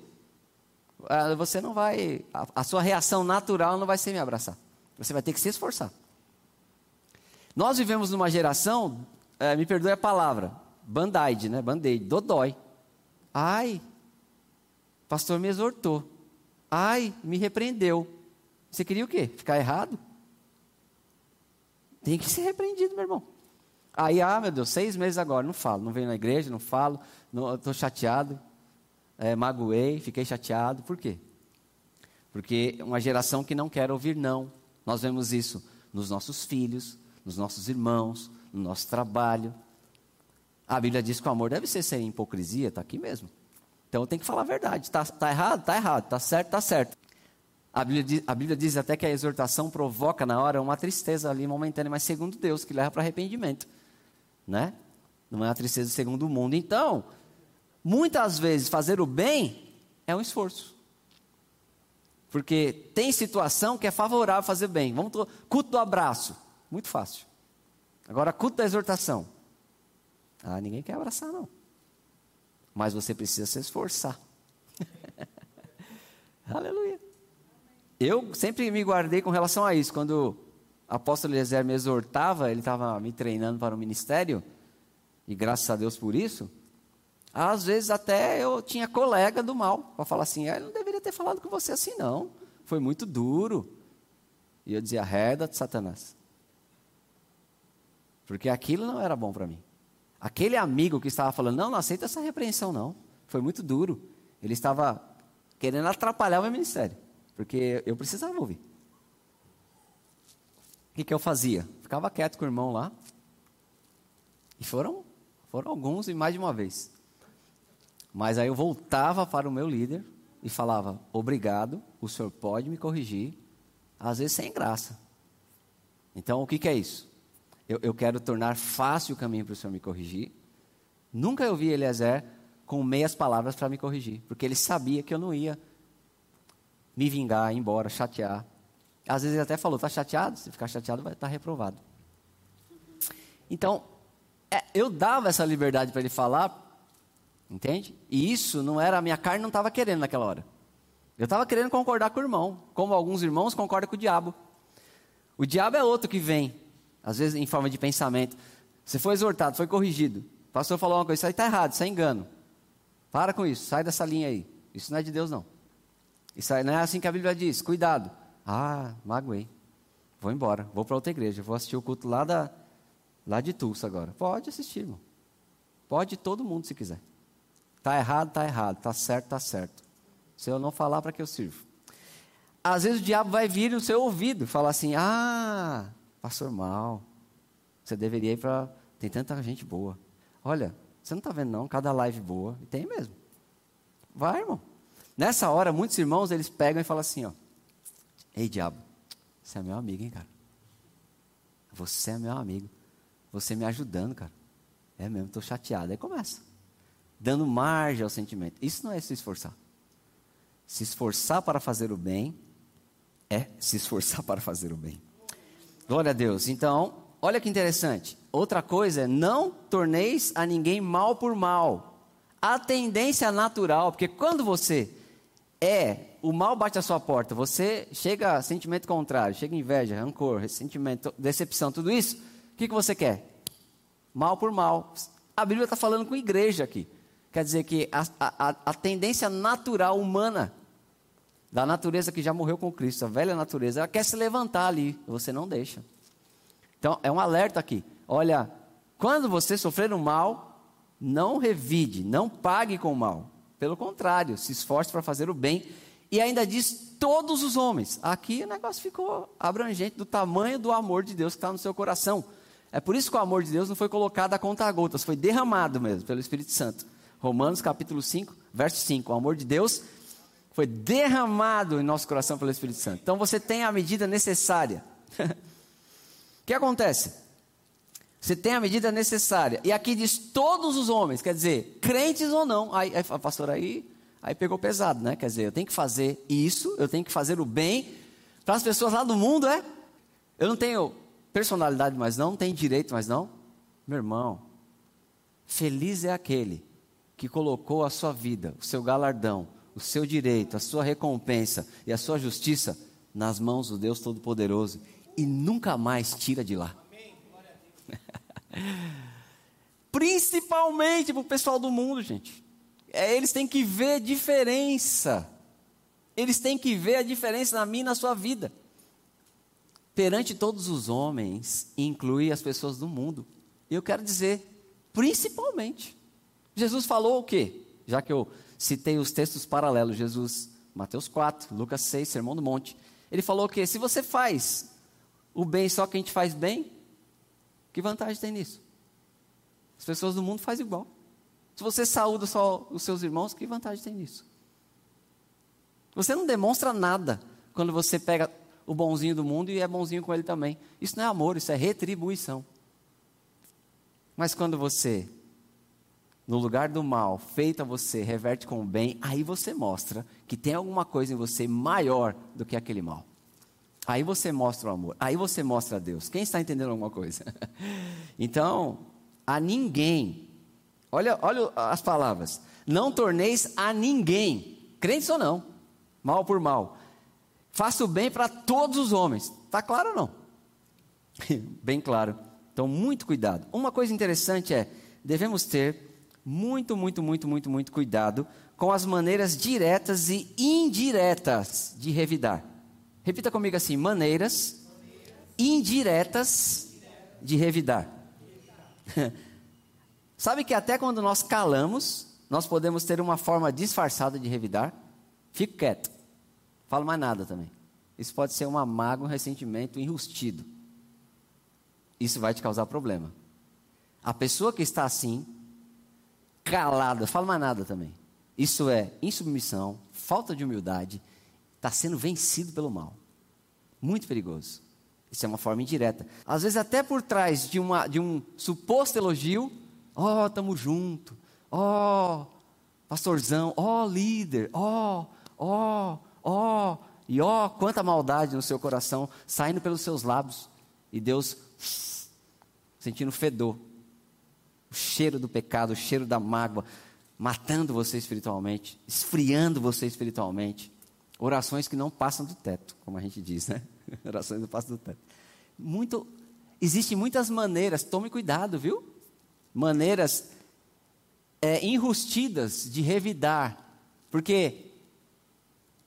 [1.08, 2.24] ah, você não vai.
[2.34, 4.58] A, a sua reação natural não vai ser me abraçar.
[4.98, 5.92] Você vai ter que se esforçar.
[7.60, 9.06] Nós vivemos numa geração,
[9.38, 11.62] é, me perdoe a palavra, band-aid, né?
[11.62, 12.56] Band-aid, dodói.
[13.34, 13.82] Ai,
[15.10, 16.10] pastor me exortou.
[16.72, 18.08] Ai, me repreendeu.
[18.72, 19.28] Você queria o quê?
[19.28, 20.00] Ficar errado?
[22.02, 23.24] Tem que ser repreendido, meu irmão.
[23.94, 26.98] Aí, ah, meu Deus, seis meses agora, não falo, não venho na igreja, não falo,
[27.56, 28.40] estou chateado,
[29.18, 30.82] é, magoei, fiquei chateado.
[30.84, 31.18] Por quê?
[32.32, 34.50] Porque uma geração que não quer ouvir não.
[34.86, 35.62] Nós vemos isso
[35.92, 36.98] nos nossos filhos,
[37.30, 39.54] nos nossos irmãos, no nosso trabalho.
[40.68, 43.30] A Bíblia diz que o amor deve ser sem hipocrisia, está aqui mesmo.
[43.88, 44.86] Então tem que falar a verdade.
[44.88, 45.60] Está tá errado?
[45.60, 46.04] Está errado.
[46.06, 46.48] Está certo?
[46.48, 46.98] Está certo.
[47.72, 51.30] A Bíblia, diz, a Bíblia diz até que a exortação provoca na hora uma tristeza
[51.30, 53.68] ali momentânea, mas segundo Deus, que leva para arrependimento.
[54.48, 54.74] Né?
[55.30, 56.56] Não é uma tristeza segundo o mundo.
[56.56, 57.04] Então,
[57.84, 59.72] muitas vezes fazer o bem
[60.08, 60.76] é um esforço.
[62.32, 64.94] Porque tem situação que é favorável fazer bem.
[64.94, 65.28] Vamos to...
[65.48, 66.36] culto do abraço,
[66.70, 67.26] muito fácil.
[68.08, 69.28] Agora culto da exortação.
[70.44, 71.48] Ah, ninguém quer abraçar não.
[72.74, 74.20] Mas você precisa se esforçar.
[76.46, 77.00] Aleluia.
[78.00, 79.94] Eu sempre me guardei com relação a isso.
[79.94, 80.38] Quando o
[80.88, 84.42] apóstolo Eliezer me exortava, ele estava me treinando para o ministério,
[85.28, 86.50] e graças a Deus por isso,
[87.34, 91.02] às vezes até eu tinha colega do mal, para falar assim, ah, ele não deveria
[91.02, 92.32] ter falado com você assim não,
[92.66, 93.70] foi muito duro.
[94.66, 96.16] E eu dizia, reda de Satanás.
[98.30, 99.60] Porque aquilo não era bom para mim.
[100.22, 102.96] Aquele amigo que estava falando, não, não aceita essa repreensão não,
[103.28, 104.02] foi muito duro.
[104.42, 105.04] Ele estava
[105.58, 106.96] querendo atrapalhar o meu ministério
[107.40, 108.60] porque eu precisava ouvir.
[110.92, 111.66] O que, que eu fazia?
[111.82, 112.92] Ficava quieto com o irmão lá.
[114.60, 115.06] E foram,
[115.50, 116.92] foram alguns e mais de uma vez.
[118.14, 120.04] Mas aí eu voltava para o meu líder
[120.44, 123.34] e falava: Obrigado, o senhor pode me corrigir,
[123.98, 125.00] às vezes sem graça.
[126.14, 127.09] Então o que, que é isso?
[127.70, 130.32] Eu, eu quero tornar fácil o caminho para o senhor me corrigir.
[131.14, 132.26] Nunca eu vi Eliezer
[132.66, 135.58] com meias palavras para me corrigir, porque ele sabia que eu não ia
[136.98, 138.44] me vingar, ir embora, chatear.
[139.08, 140.38] Às vezes ele até falou, está chateado?
[140.38, 141.78] Se ficar chateado, vai estar tá reprovado.
[143.50, 143.84] Então,
[144.50, 146.80] é, eu dava essa liberdade para ele falar,
[147.50, 147.96] entende?
[148.10, 150.46] E isso não era, a minha carne não estava querendo naquela hora.
[151.18, 154.34] Eu estava querendo concordar com o irmão, como alguns irmãos concordam com o diabo.
[155.38, 156.54] O diabo é outro que vem,
[157.04, 158.38] às vezes em forma de pensamento.
[158.86, 160.20] Você foi exortado, foi corrigido.
[160.50, 162.28] O pastor falou uma coisa, isso aí está errado, isso é engano.
[163.12, 164.46] Para com isso, sai dessa linha aí.
[164.74, 165.46] Isso não é de Deus, não.
[166.36, 167.62] Isso aí não é assim que a Bíblia diz.
[167.62, 168.10] Cuidado.
[168.46, 169.48] Ah, magoei.
[170.22, 170.68] Vou embora.
[170.74, 171.42] Vou para outra igreja.
[171.42, 172.52] Vou assistir o culto lá, da,
[173.26, 174.14] lá de Tulsa agora.
[174.18, 175.00] Pode assistir, irmão.
[175.88, 177.00] Pode todo mundo se quiser.
[177.78, 178.78] Está errado, está errado.
[178.78, 179.84] Está certo, está certo.
[180.38, 181.66] Se eu não falar, para que eu sirvo?
[182.64, 185.90] Às vezes o diabo vai vir no seu ouvido falar assim: Ah,
[186.22, 187.04] pastor mal.
[187.84, 188.72] Você deveria ir para.
[189.00, 189.98] Tem tanta gente boa.
[190.44, 191.68] Olha, você não está vendo, não?
[191.68, 192.58] Cada live boa.
[192.62, 193.16] E tem mesmo.
[194.14, 194.62] Vai, irmão.
[195.18, 197.32] Nessa hora, muitos irmãos, eles pegam e falam assim, ó.
[198.36, 198.78] Ei, diabo,
[199.42, 200.28] você é meu amigo, hein, cara?
[201.74, 202.70] Você é meu amigo.
[203.32, 204.32] Você me ajudando, cara.
[204.98, 205.92] É mesmo, estou chateado.
[205.92, 206.42] Aí começa.
[207.20, 208.58] Dando margem ao sentimento.
[208.62, 209.56] Isso não é se esforçar.
[210.68, 212.40] Se esforçar para fazer o bem
[213.30, 215.02] é se esforçar para fazer o bem.
[215.90, 216.48] Glória a Deus.
[216.48, 218.16] Então, olha que interessante.
[218.32, 222.06] Outra coisa é não torneis a ninguém mal por mal.
[222.40, 224.88] A tendência natural, porque quando você
[225.60, 230.40] é, o mal bate à sua porta, você chega a sentimento contrário, chega inveja, rancor,
[230.40, 232.18] ressentimento, decepção, tudo isso,
[232.54, 233.42] o que, que você quer?
[234.14, 234.94] Mal por mal.
[235.36, 236.88] A Bíblia está falando com a igreja aqui.
[237.32, 240.54] Quer dizer que a, a, a tendência natural humana
[241.52, 244.98] da natureza que já morreu com Cristo, a velha natureza, ela quer se levantar ali,
[245.08, 245.84] você não deixa.
[246.78, 247.84] Então, é um alerta aqui.
[248.08, 248.50] Olha,
[248.98, 250.62] quando você sofrer um mal,
[251.00, 253.30] não revide, não pague com o mal.
[253.58, 255.66] Pelo contrário, se esforce para fazer o bem.
[256.12, 258.00] E ainda diz todos os homens.
[258.02, 261.74] Aqui o negócio ficou abrangente do tamanho do amor de Deus que está no seu
[261.74, 262.24] coração.
[262.72, 265.16] É por isso que o amor de Deus não foi colocado a conta gotas, foi
[265.16, 266.86] derramado mesmo pelo Espírito Santo.
[267.20, 269.12] Romanos capítulo 5, verso 5.
[269.12, 269.82] O amor de Deus
[270.52, 273.00] foi derramado em nosso coração pelo Espírito Santo.
[273.02, 274.84] Então você tem a medida necessária.
[275.20, 277.14] o que acontece?
[278.20, 279.62] Você tem a medida necessária.
[279.64, 282.74] E aqui diz todos os homens, quer dizer, crentes ou não.
[282.76, 283.90] Aí, aí pastor, aí,
[284.22, 285.16] aí pegou pesado, né?
[285.16, 287.96] Quer dizer, eu tenho que fazer isso, eu tenho que fazer o bem
[288.44, 289.64] para as pessoas lá do mundo, é?
[290.38, 290.94] Eu não tenho
[291.32, 293.30] personalidade mais não, não tenho direito mais não.
[293.88, 294.42] Meu irmão,
[295.46, 296.66] feliz é aquele
[297.16, 299.48] que colocou a sua vida, o seu galardão,
[299.80, 302.78] o seu direito, a sua recompensa e a sua justiça
[303.16, 304.82] nas mãos do Deus Todo-Poderoso
[305.18, 306.76] e nunca mais tira de lá.
[309.90, 312.44] Principalmente para o pessoal do mundo, gente.
[312.92, 315.28] É, eles têm que ver diferença.
[316.16, 318.52] Eles têm que ver a diferença na minha e na sua vida.
[319.96, 323.26] Perante todos os homens, inclui as pessoas do mundo.
[323.72, 324.46] Eu quero dizer,
[324.92, 325.98] principalmente.
[326.54, 327.62] Jesus falou o quê?
[327.88, 328.28] Já que eu
[328.60, 332.76] citei os textos paralelos, Jesus, Mateus 4, Lucas 6, Sermão do Monte.
[333.10, 334.70] Ele falou que se você faz
[335.34, 336.70] o bem só quem te faz bem,
[337.72, 338.62] que vantagem tem nisso?
[339.78, 340.86] As pessoas do mundo fazem igual.
[341.56, 344.26] Se você saúda só os seus irmãos, que vantagem tem nisso?
[345.96, 347.20] Você não demonstra nada
[347.54, 348.30] quando você pega
[348.68, 350.58] o bonzinho do mundo e é bonzinho com ele também.
[350.82, 352.46] Isso não é amor, isso é retribuição.
[354.18, 355.08] Mas quando você
[356.30, 360.38] no lugar do mal feito a você, reverte com o bem, aí você mostra que
[360.38, 363.04] tem alguma coisa em você maior do que aquele mal.
[363.88, 366.08] Aí você mostra o amor, aí você mostra a Deus.
[366.08, 367.26] Quem está entendendo alguma coisa?
[368.20, 368.78] então,
[369.26, 370.30] a ninguém,
[370.92, 375.44] olha, olha as palavras: não torneis a ninguém, crentes ou não,
[376.04, 376.78] mal por mal.
[377.52, 379.34] Faça o bem para todos os homens.
[379.46, 380.12] Está claro ou não?
[381.64, 382.16] bem claro.
[382.54, 383.48] Então, muito cuidado.
[383.52, 384.70] Uma coisa interessante é:
[385.04, 385.89] devemos ter
[386.30, 392.46] muito, muito, muito, muito, muito cuidado com as maneiras diretas e indiretas de revidar.
[393.02, 394.64] Repita comigo assim: maneiras
[395.40, 396.78] indiretas
[397.20, 397.90] de revidar.
[400.16, 404.72] Sabe que até quando nós calamos, nós podemos ter uma forma disfarçada de revidar?
[405.32, 405.90] Fico quieto.
[406.68, 407.50] Falo mais nada também.
[407.98, 410.46] Isso pode ser uma mágoa, um ressentimento enrustido.
[412.00, 413.12] Isso vai te causar problema.
[414.04, 415.26] A pessoa que está assim,
[416.50, 417.94] calada, fala mais nada também.
[418.38, 421.02] Isso é insubmissão, falta de humildade,
[421.58, 422.94] está sendo vencido pelo mal.
[423.82, 424.62] Muito perigoso.
[425.12, 426.06] Isso é uma forma indireta.
[426.26, 429.52] Às vezes, até por trás de, uma, de um suposto elogio,
[429.96, 431.18] ó, oh, estamos juntos,
[431.52, 432.26] ó, oh,
[432.88, 435.06] pastorzão, ó, oh, líder, ó,
[435.38, 440.50] ó, ó, e ó, quanta maldade no seu coração saindo pelos seus lábios,
[440.92, 441.36] e Deus
[442.80, 443.58] sentindo fedor
[444.72, 446.64] o cheiro do pecado, o cheiro da mágoa,
[447.18, 450.72] matando você espiritualmente, esfriando você espiritualmente.
[451.18, 453.62] Orações que não passam do teto, como a gente diz, né?
[454.06, 455.00] Orações não passam do teto.
[455.58, 456.08] Muito,
[456.62, 458.84] existem muitas maneiras, tome cuidado, viu?
[459.54, 460.30] Maneiras
[461.42, 463.58] é, enrustidas de revidar,
[464.10, 464.66] porque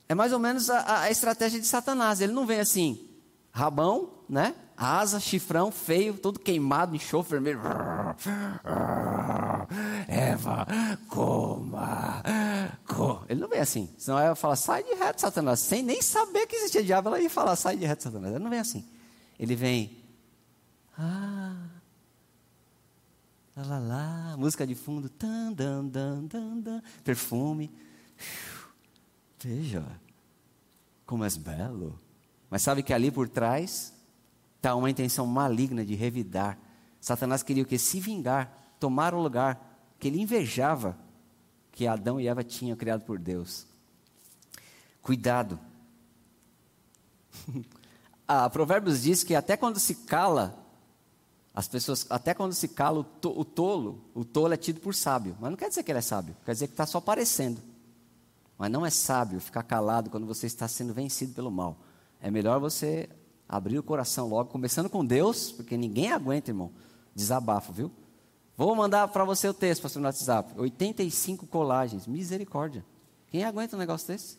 [0.09, 2.21] é mais ou menos a, a estratégia de Satanás.
[2.21, 3.09] Ele não vem assim,
[3.51, 4.55] rabão, né?
[4.77, 7.61] asa, chifrão, feio, todo queimado, enxofre vermelho.
[10.09, 10.67] Eva,
[11.09, 12.23] coma,
[12.89, 13.27] coma.
[13.29, 13.89] Ele não vem assim.
[13.97, 15.61] Senão ela fala, sai de reto, Satanás.
[15.61, 18.35] Sem nem saber que existia diabo, ela ia falar, sai de reto, Satanás.
[18.35, 18.85] Ele não vem assim.
[19.39, 20.03] Ele vem,
[20.99, 21.69] ah,
[23.57, 27.71] lá, lá, lá, música de fundo, tan, dan, dan, dan, dan, perfume.
[29.39, 29.85] Veja,
[31.07, 31.99] como és belo.
[32.51, 33.93] Mas sabe que ali por trás
[34.63, 36.57] está uma intenção maligna de revidar.
[37.01, 37.77] Satanás queria o que?
[37.77, 40.97] Se vingar, tomar o lugar que ele invejava
[41.73, 43.67] que Adão e Eva tinham criado por Deus.
[45.03, 45.59] Cuidado.
[48.29, 50.57] ah, Provérbios diz que até quando se cala,
[51.53, 54.95] as pessoas, até quando se cala o, to, o tolo, o tolo é tido por
[54.95, 55.37] sábio.
[55.41, 57.61] Mas não quer dizer que ele é sábio, quer dizer que está só parecendo.
[58.57, 61.77] Mas não é sábio ficar calado quando você está sendo vencido pelo mal.
[62.21, 63.09] É melhor você
[63.53, 66.73] abrir o coração logo, começando com Deus, porque ninguém aguenta, irmão.
[67.15, 67.93] Desabafo, viu?
[68.57, 70.59] Vou mandar para você o texto, pastor, no WhatsApp.
[70.59, 72.83] 85 colagens, misericórdia.
[73.29, 74.39] Quem aguenta um negócio desse?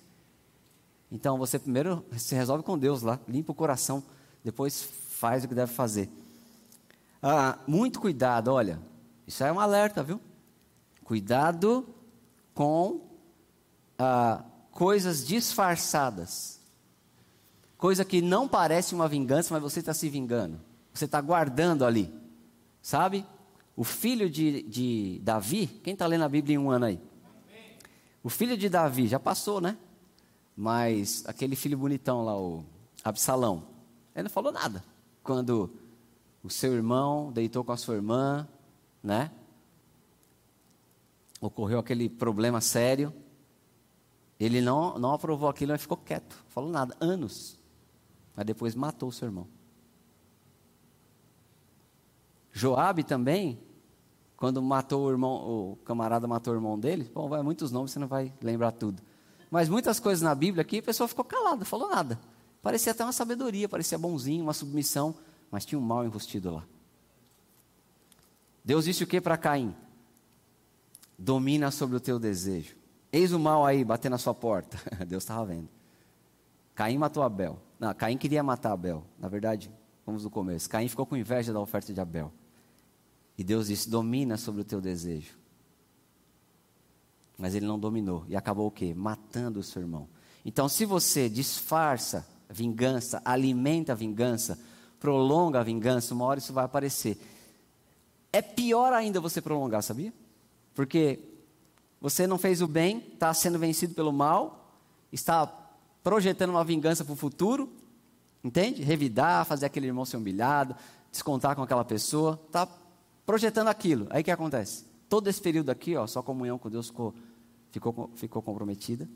[1.11, 4.03] Então você primeiro se resolve com Deus lá, limpa o coração,
[4.43, 6.09] depois faz o que deve fazer.
[7.21, 8.79] Ah, muito cuidado, olha,
[9.27, 10.19] isso é um alerta, viu?
[11.03, 11.87] Cuidado
[12.55, 13.01] com
[13.99, 16.62] ah, coisas disfarçadas.
[17.83, 20.57] Coisa que não parece uma vingança, mas você está se vingando.
[20.93, 22.09] Você está guardando ali.
[22.81, 23.25] Sabe?
[23.75, 27.01] O filho de, de Davi, quem está lendo a Bíblia em um ano aí?
[28.23, 29.77] O filho de Davi, já passou, né?
[30.55, 32.63] Mas aquele filho bonitão lá, o
[33.03, 33.67] Absalão,
[34.15, 34.81] ele não falou nada.
[35.21, 35.69] Quando
[36.41, 38.47] o seu irmão deitou com a sua irmã,
[39.03, 39.29] né?
[41.41, 43.13] Ocorreu aquele problema sério.
[44.39, 47.61] Ele não, não aprovou aquilo, mas ficou quieto, falou nada, anos.
[48.35, 49.47] Mas depois matou seu irmão.
[52.51, 53.59] Joabe também,
[54.37, 57.99] quando matou o irmão, o camarada matou o irmão dele, bom, vai muitos nomes, você
[57.99, 59.01] não vai lembrar tudo.
[59.49, 62.19] Mas muitas coisas na Bíblia aqui, a pessoa ficou calada, falou nada.
[62.61, 65.15] Parecia até uma sabedoria, parecia bonzinho, uma submissão,
[65.51, 66.63] mas tinha um mal enrustido lá.
[68.63, 69.75] Deus disse o que para Caim?
[71.17, 72.75] Domina sobre o teu desejo.
[73.11, 74.77] Eis o mal aí, bater na sua porta.
[75.05, 75.69] Deus estava vendo.
[76.73, 77.59] Caim matou Abel.
[77.83, 79.03] Não, Caim queria matar Abel.
[79.19, 79.69] Na verdade,
[80.05, 80.69] vamos do começo.
[80.69, 82.31] Caim ficou com inveja da oferta de Abel.
[83.37, 85.37] E Deus disse: domina sobre o teu desejo.
[87.37, 88.23] Mas ele não dominou.
[88.29, 88.93] E acabou o quê?
[88.93, 90.07] Matando o seu irmão.
[90.45, 94.57] Então, se você disfarça vingança, alimenta a vingança,
[94.97, 97.19] prolonga a vingança, uma hora isso vai aparecer.
[98.31, 100.13] É pior ainda você prolongar, sabia?
[100.73, 101.19] Porque
[101.99, 104.79] você não fez o bem, está sendo vencido pelo mal,
[105.11, 105.62] está
[106.03, 107.71] projetando uma vingança para o futuro,
[108.43, 108.83] entende?
[108.83, 110.75] Revidar, fazer aquele irmão ser humilhado,
[111.11, 112.67] descontar com aquela pessoa, está
[113.25, 114.07] projetando aquilo.
[114.09, 114.93] Aí o que acontece?
[115.13, 117.13] todo esse período aqui, ó, sua comunhão com Deus ficou,
[117.71, 119.07] ficou, ficou comprometida.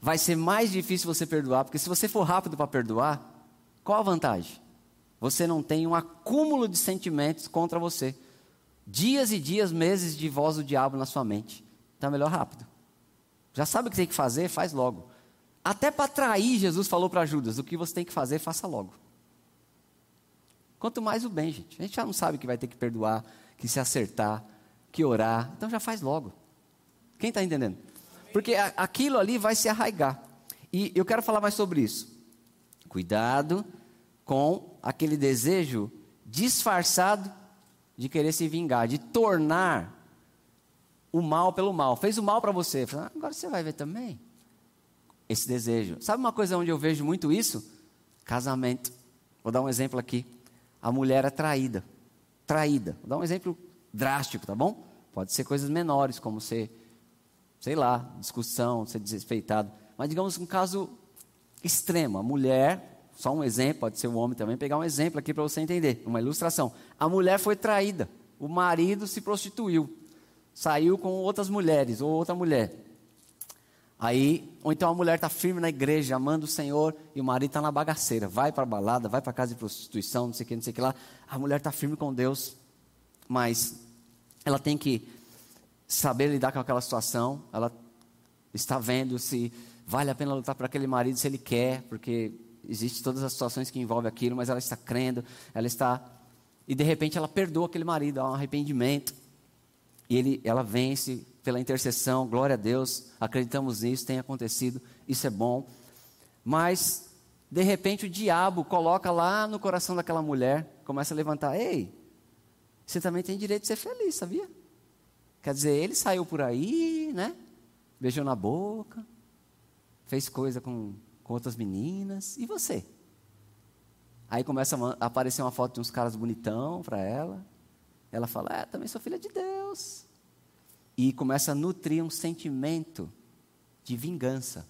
[0.00, 3.20] Vai ser mais difícil você perdoar, porque se você for rápido para perdoar,
[3.82, 4.60] qual a vantagem?
[5.20, 8.14] Você não tem um acúmulo de sentimentos contra você.
[8.86, 11.64] Dias e dias, meses de voz do diabo na sua mente.
[11.98, 12.64] Então é melhor rápido.
[13.54, 15.08] Já sabe o que tem que fazer, faz logo.
[15.64, 18.92] Até para trair, Jesus falou para Judas: o que você tem que fazer, faça logo.
[20.78, 21.80] Quanto mais o bem, gente.
[21.80, 23.24] A gente já não sabe que vai ter que perdoar,
[23.56, 24.44] que se acertar,
[24.92, 25.50] que orar.
[25.56, 26.32] Então já faz logo.
[27.18, 27.78] Quem está entendendo?
[28.32, 30.22] Porque aquilo ali vai se arraigar.
[30.72, 32.12] E eu quero falar mais sobre isso.
[32.88, 33.64] Cuidado
[34.24, 35.90] com aquele desejo
[36.26, 37.32] disfarçado
[37.96, 39.93] de querer se vingar, de tornar
[41.14, 41.96] o mal pelo mal.
[41.96, 42.86] Fez o mal para você.
[42.94, 44.18] Ah, agora você vai ver também.
[45.28, 45.96] Esse desejo.
[46.00, 47.64] Sabe uma coisa onde eu vejo muito isso?
[48.24, 48.92] Casamento.
[49.42, 50.26] Vou dar um exemplo aqui.
[50.82, 51.84] A mulher é traída
[52.46, 52.96] traída.
[53.00, 53.56] Vou dar um exemplo
[53.92, 54.84] drástico, tá bom?
[55.12, 56.70] Pode ser coisas menores, como ser,
[57.60, 59.70] sei lá, discussão, ser desrespeitado.
[59.96, 60.90] Mas digamos um caso
[61.62, 65.18] extremo, a mulher, só um exemplo, pode ser o um homem também, pegar um exemplo
[65.18, 66.72] aqui para você entender, uma ilustração.
[66.98, 69.88] A mulher foi traída, o marido se prostituiu,
[70.54, 72.72] saiu com outras mulheres ou outra mulher.
[73.98, 77.50] Aí, ou então a mulher está firme na igreja, amando o Senhor, e o marido
[77.50, 80.46] está na bagaceira, vai para a balada, vai para casa de prostituição, não sei o
[80.46, 80.94] que, não sei o que lá.
[81.28, 82.56] A mulher está firme com Deus,
[83.26, 83.80] mas
[84.44, 85.08] ela tem que
[85.86, 87.72] saber lidar com aquela situação, ela
[88.52, 89.52] está vendo se
[89.86, 92.32] vale a pena lutar para aquele marido, se ele quer, porque
[92.68, 96.02] existem todas as situações que envolvem aquilo, mas ela está crendo, ela está.
[96.66, 99.14] E de repente ela perdoa aquele marido, há um arrependimento.
[100.08, 105.30] E ele, ela vence, pela intercessão, glória a Deus, acreditamos nisso, tem acontecido, isso é
[105.30, 105.68] bom.
[106.44, 107.10] Mas,
[107.50, 111.94] de repente, o diabo coloca lá no coração daquela mulher, começa a levantar: ei,
[112.86, 114.48] você também tem direito de ser feliz, sabia?
[115.42, 117.34] Quer dizer, ele saiu por aí, né?
[117.98, 119.06] Beijou na boca,
[120.06, 122.84] fez coisa com, com outras meninas, e você?
[124.28, 127.44] Aí começa a aparecer uma foto de uns caras bonitão para ela.
[128.12, 129.53] Ela fala: É, também sou filha de Deus
[130.96, 133.10] e começa a nutrir um sentimento
[133.82, 134.66] de vingança.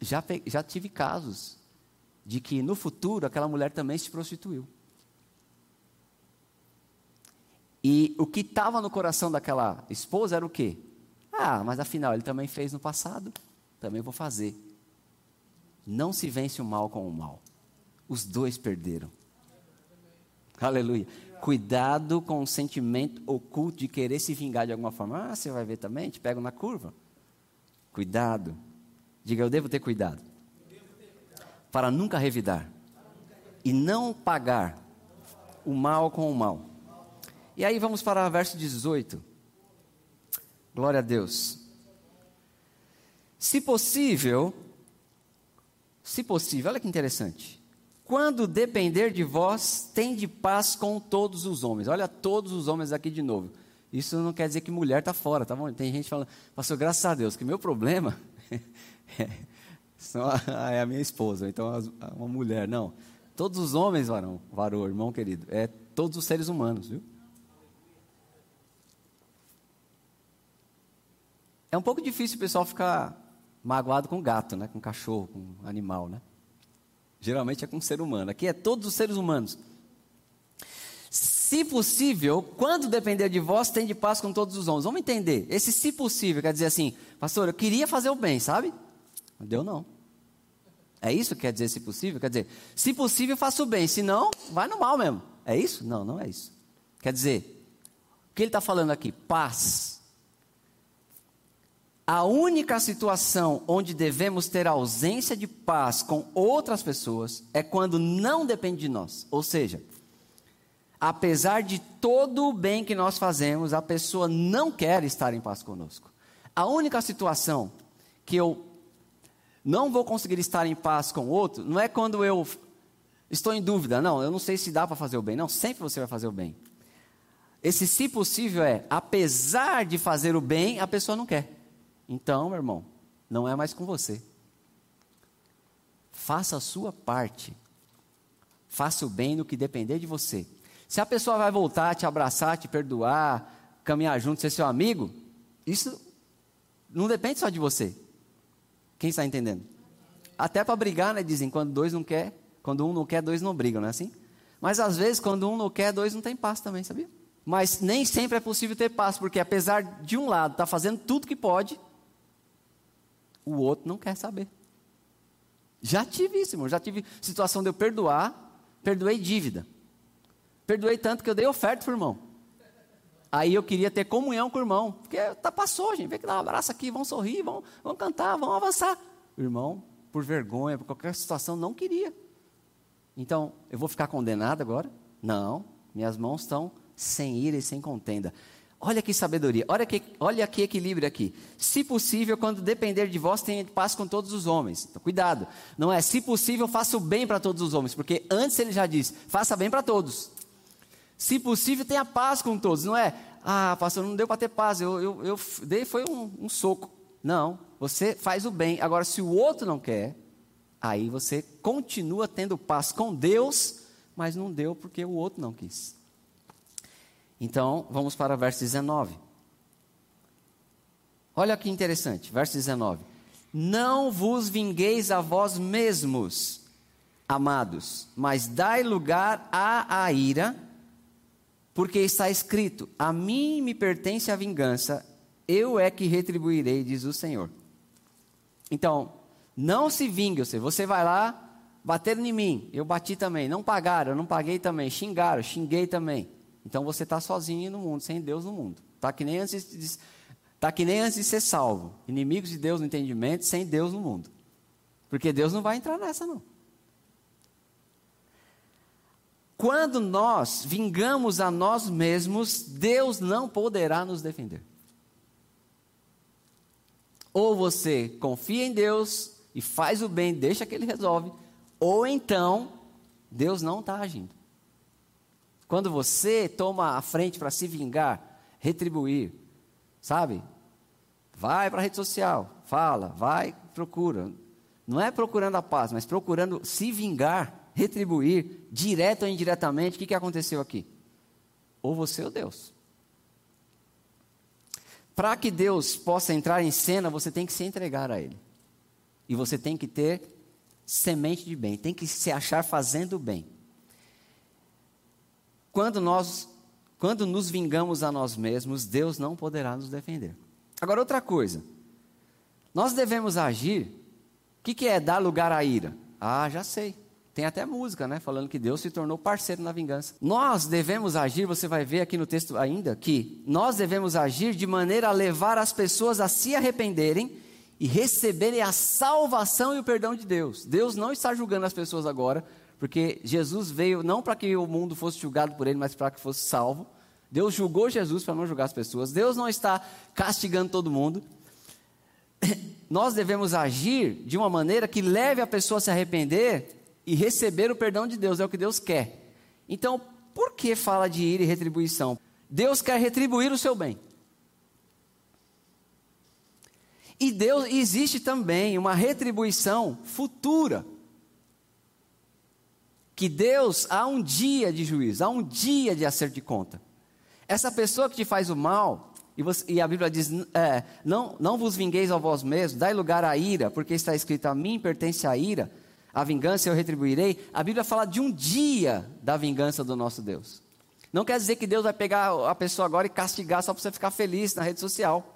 [0.00, 1.58] Já, já tive casos
[2.24, 4.66] de que no futuro aquela mulher também se prostituiu.
[7.82, 10.76] E o que estava no coração daquela esposa era o quê?
[11.32, 13.32] Ah, mas afinal ele também fez no passado,
[13.78, 14.60] também vou fazer.
[15.86, 17.40] não se vence o mal com o mal.
[18.08, 19.08] Os dois perderam.
[20.60, 21.06] Aleluia.
[21.40, 25.30] Cuidado com o sentimento oculto de querer se vingar de alguma forma.
[25.30, 26.92] Ah, você vai ver também, te pego na curva.
[27.92, 28.56] Cuidado.
[29.24, 30.22] Diga, eu devo ter cuidado.
[31.70, 32.70] Para nunca revidar.
[33.64, 34.78] E não pagar
[35.64, 36.62] o mal com o mal.
[37.56, 39.22] E aí vamos para o verso 18.
[40.74, 41.66] Glória a Deus.
[43.38, 44.54] Se possível,
[46.02, 47.55] se possível, olha que interessante.
[48.06, 51.88] Quando depender de vós, tende paz com todos os homens.
[51.88, 53.50] Olha todos os homens aqui de novo.
[53.92, 55.72] Isso não quer dizer que mulher está fora, tá bom?
[55.72, 58.16] Tem gente falando, pastor, graças a Deus, que meu problema
[60.70, 61.68] é a minha esposa, então
[62.16, 62.68] uma mulher.
[62.68, 62.92] Não.
[63.34, 67.02] Todos os homens, varão, varão, irmão querido, é todos os seres humanos, viu?
[71.72, 73.20] É um pouco difícil o pessoal ficar
[73.64, 74.68] magoado com gato, né?
[74.68, 76.22] Com cachorro, com animal, né?
[77.20, 78.30] Geralmente é com ser humano.
[78.30, 79.58] Aqui é todos os seres humanos.
[81.10, 84.84] Se possível, quando depender de vós, tem de paz com todos os homens.
[84.84, 85.46] Vamos entender.
[85.48, 88.72] Esse se possível quer dizer assim, pastor, eu queria fazer o bem, sabe?
[89.38, 89.86] Não deu não.
[91.00, 92.20] É isso que quer dizer se possível?
[92.20, 95.22] Quer dizer, se possível, faça o bem, se não, vai no mal mesmo.
[95.44, 95.84] É isso?
[95.84, 96.52] Não, não é isso.
[97.00, 97.64] Quer dizer,
[98.30, 99.12] o que ele está falando aqui?
[99.12, 99.95] Paz.
[102.06, 108.46] A única situação onde devemos ter ausência de paz com outras pessoas é quando não
[108.46, 109.26] depende de nós.
[109.28, 109.82] Ou seja,
[111.00, 115.64] apesar de todo o bem que nós fazemos, a pessoa não quer estar em paz
[115.64, 116.12] conosco.
[116.54, 117.72] A única situação
[118.24, 118.64] que eu
[119.64, 122.46] não vou conseguir estar em paz com outro não é quando eu
[123.28, 125.34] estou em dúvida, não, eu não sei se dá para fazer o bem.
[125.34, 126.54] Não, sempre você vai fazer o bem.
[127.60, 131.55] Esse, se possível, é apesar de fazer o bem, a pessoa não quer.
[132.08, 132.84] Então, meu irmão,
[133.28, 134.22] não é mais com você.
[136.12, 137.56] Faça a sua parte.
[138.68, 140.46] Faça o bem no que depender de você.
[140.88, 145.10] Se a pessoa vai voltar, te abraçar, te perdoar, caminhar junto, ser seu amigo,
[145.66, 146.00] isso
[146.88, 147.94] não depende só de você.
[148.98, 149.62] Quem está entendendo?
[150.38, 151.22] Até para brigar, né?
[151.22, 154.12] Dizem, quando dois não quer, quando um não quer, dois não brigam, não é assim?
[154.60, 157.08] Mas às vezes, quando um não quer, dois não tem paz também, sabia?
[157.44, 160.98] Mas nem sempre é possível ter paz, porque apesar de um lado estar tá fazendo
[160.98, 161.78] tudo que pode,
[163.46, 164.48] o outro não quer saber.
[165.80, 166.68] Já tive isso, irmão.
[166.68, 169.64] Já tive situação de eu perdoar, perdoei dívida.
[170.66, 172.18] Perdoei tanto que eu dei oferta para o irmão.
[173.30, 174.92] Aí eu queria ter comunhão com o irmão.
[174.92, 176.08] Porque tá, passou, gente.
[176.08, 178.98] Vem que dá um abraço aqui, vão sorrir, vão, vão cantar, vão avançar.
[179.36, 182.12] O irmão, por vergonha, por qualquer situação, não queria.
[183.16, 184.90] Então, eu vou ficar condenado agora?
[185.22, 185.64] Não.
[185.94, 188.32] Minhas mãos estão sem ira e sem contenda.
[188.78, 191.34] Olha que sabedoria, olha que, olha que equilíbrio aqui.
[191.56, 194.86] Se possível, quando depender de vós, tenha paz com todos os homens.
[194.90, 195.46] Então, cuidado,
[195.78, 198.86] não é se possível, faça o bem para todos os homens, porque antes ele já
[198.86, 200.30] diz, faça bem para todos.
[201.16, 203.14] Se possível, tenha paz com todos, não é?
[203.42, 206.90] Ah, pastor, não deu para ter paz, eu, eu, eu dei foi um, um soco.
[207.22, 208.80] Não, você faz o bem.
[208.80, 210.14] Agora, se o outro não quer,
[210.80, 213.80] aí você continua tendo paz com Deus,
[214.14, 215.96] mas não deu porque o outro não quis.
[217.40, 219.14] Então, vamos para o verso 19.
[221.34, 223.04] Olha que interessante, verso 19.
[223.52, 226.62] Não vos vingueis a vós mesmos,
[227.28, 230.56] amados, mas dai lugar à, ira,
[231.74, 235.04] porque está escrito: A mim me pertence a vingança,
[235.46, 237.50] eu é que retribuirei, diz o Senhor.
[238.70, 239.12] Então,
[239.56, 244.12] não se vingue, seja, você vai lá, bateram em mim, eu bati também, não pagaram,
[244.12, 246.28] eu não paguei também, xingaram, xinguei também.
[246.66, 248.82] Então você está sozinho no mundo, sem Deus no mundo.
[248.96, 249.98] Está que, nem antes de,
[250.58, 251.94] tá que nem antes de ser salvo.
[252.08, 254.28] Inimigos de Deus no entendimento, sem Deus no mundo.
[255.08, 256.42] Porque Deus não vai entrar nessa, não.
[259.56, 264.60] Quando nós vingamos a nós mesmos, Deus não poderá nos defender.
[267.32, 271.32] Ou você confia em Deus e faz o bem, deixa que Ele resolve,
[271.78, 272.72] ou então
[273.30, 274.35] Deus não está agindo.
[275.68, 279.32] Quando você toma a frente para se vingar, retribuir,
[280.00, 280.42] sabe?
[281.34, 284.32] Vai para a rede social, fala, vai, procura.
[284.86, 289.96] Não é procurando a paz, mas procurando se vingar, retribuir, direto ou indiretamente.
[289.96, 290.86] O que, que aconteceu aqui?
[291.82, 292.72] Ou você ou Deus.
[295.16, 298.38] Para que Deus possa entrar em cena, você tem que se entregar a Ele.
[299.28, 300.22] E você tem que ter
[300.84, 303.55] semente de bem, tem que se achar fazendo bem
[305.76, 306.48] quando nós
[306.98, 310.34] quando nos vingamos a nós mesmos, Deus não poderá nos defender.
[310.80, 311.62] Agora outra coisa.
[312.72, 313.92] Nós devemos agir
[314.66, 315.96] que, que é dar lugar à ira?
[316.20, 316.96] Ah, já sei.
[317.32, 318.18] Tem até música, né?
[318.18, 320.14] Falando que Deus se tornou parceiro na vingança.
[320.20, 324.66] Nós devemos agir, você vai ver aqui no texto ainda, que nós devemos agir de
[324.66, 327.38] maneira a levar as pessoas a se arrependerem
[327.78, 330.64] e receberem a salvação e o perdão de Deus.
[330.64, 332.42] Deus não está julgando as pessoas agora,
[332.78, 336.20] porque Jesus veio não para que o mundo fosse julgado por ele, mas para que
[336.20, 336.86] fosse salvo.
[337.30, 339.12] Deus julgou Jesus para não julgar as pessoas.
[339.12, 339.80] Deus não está
[340.14, 341.22] castigando todo mundo.
[342.88, 347.70] Nós devemos agir de uma maneira que leve a pessoa a se arrepender e receber
[347.70, 349.32] o perdão de Deus, é o que Deus quer.
[349.68, 350.00] Então,
[350.34, 352.18] por que fala de ira e retribuição?
[352.48, 353.98] Deus quer retribuir o seu bem.
[357.18, 360.84] E Deus existe também uma retribuição futura.
[363.16, 366.80] Que Deus há um dia de juízo, há um dia de acerto de conta.
[367.48, 371.34] Essa pessoa que te faz o mal, e, você, e a Bíblia diz: é, não,
[371.40, 374.78] não vos vingueis a vós mesmos, dai lugar à ira, porque está escrito: a mim
[374.78, 375.72] pertence a ira,
[376.12, 377.48] a vingança eu retribuirei.
[377.54, 380.62] A Bíblia fala de um dia da vingança do nosso Deus.
[381.10, 383.90] Não quer dizer que Deus vai pegar a pessoa agora e castigar só para você
[383.90, 385.35] ficar feliz na rede social.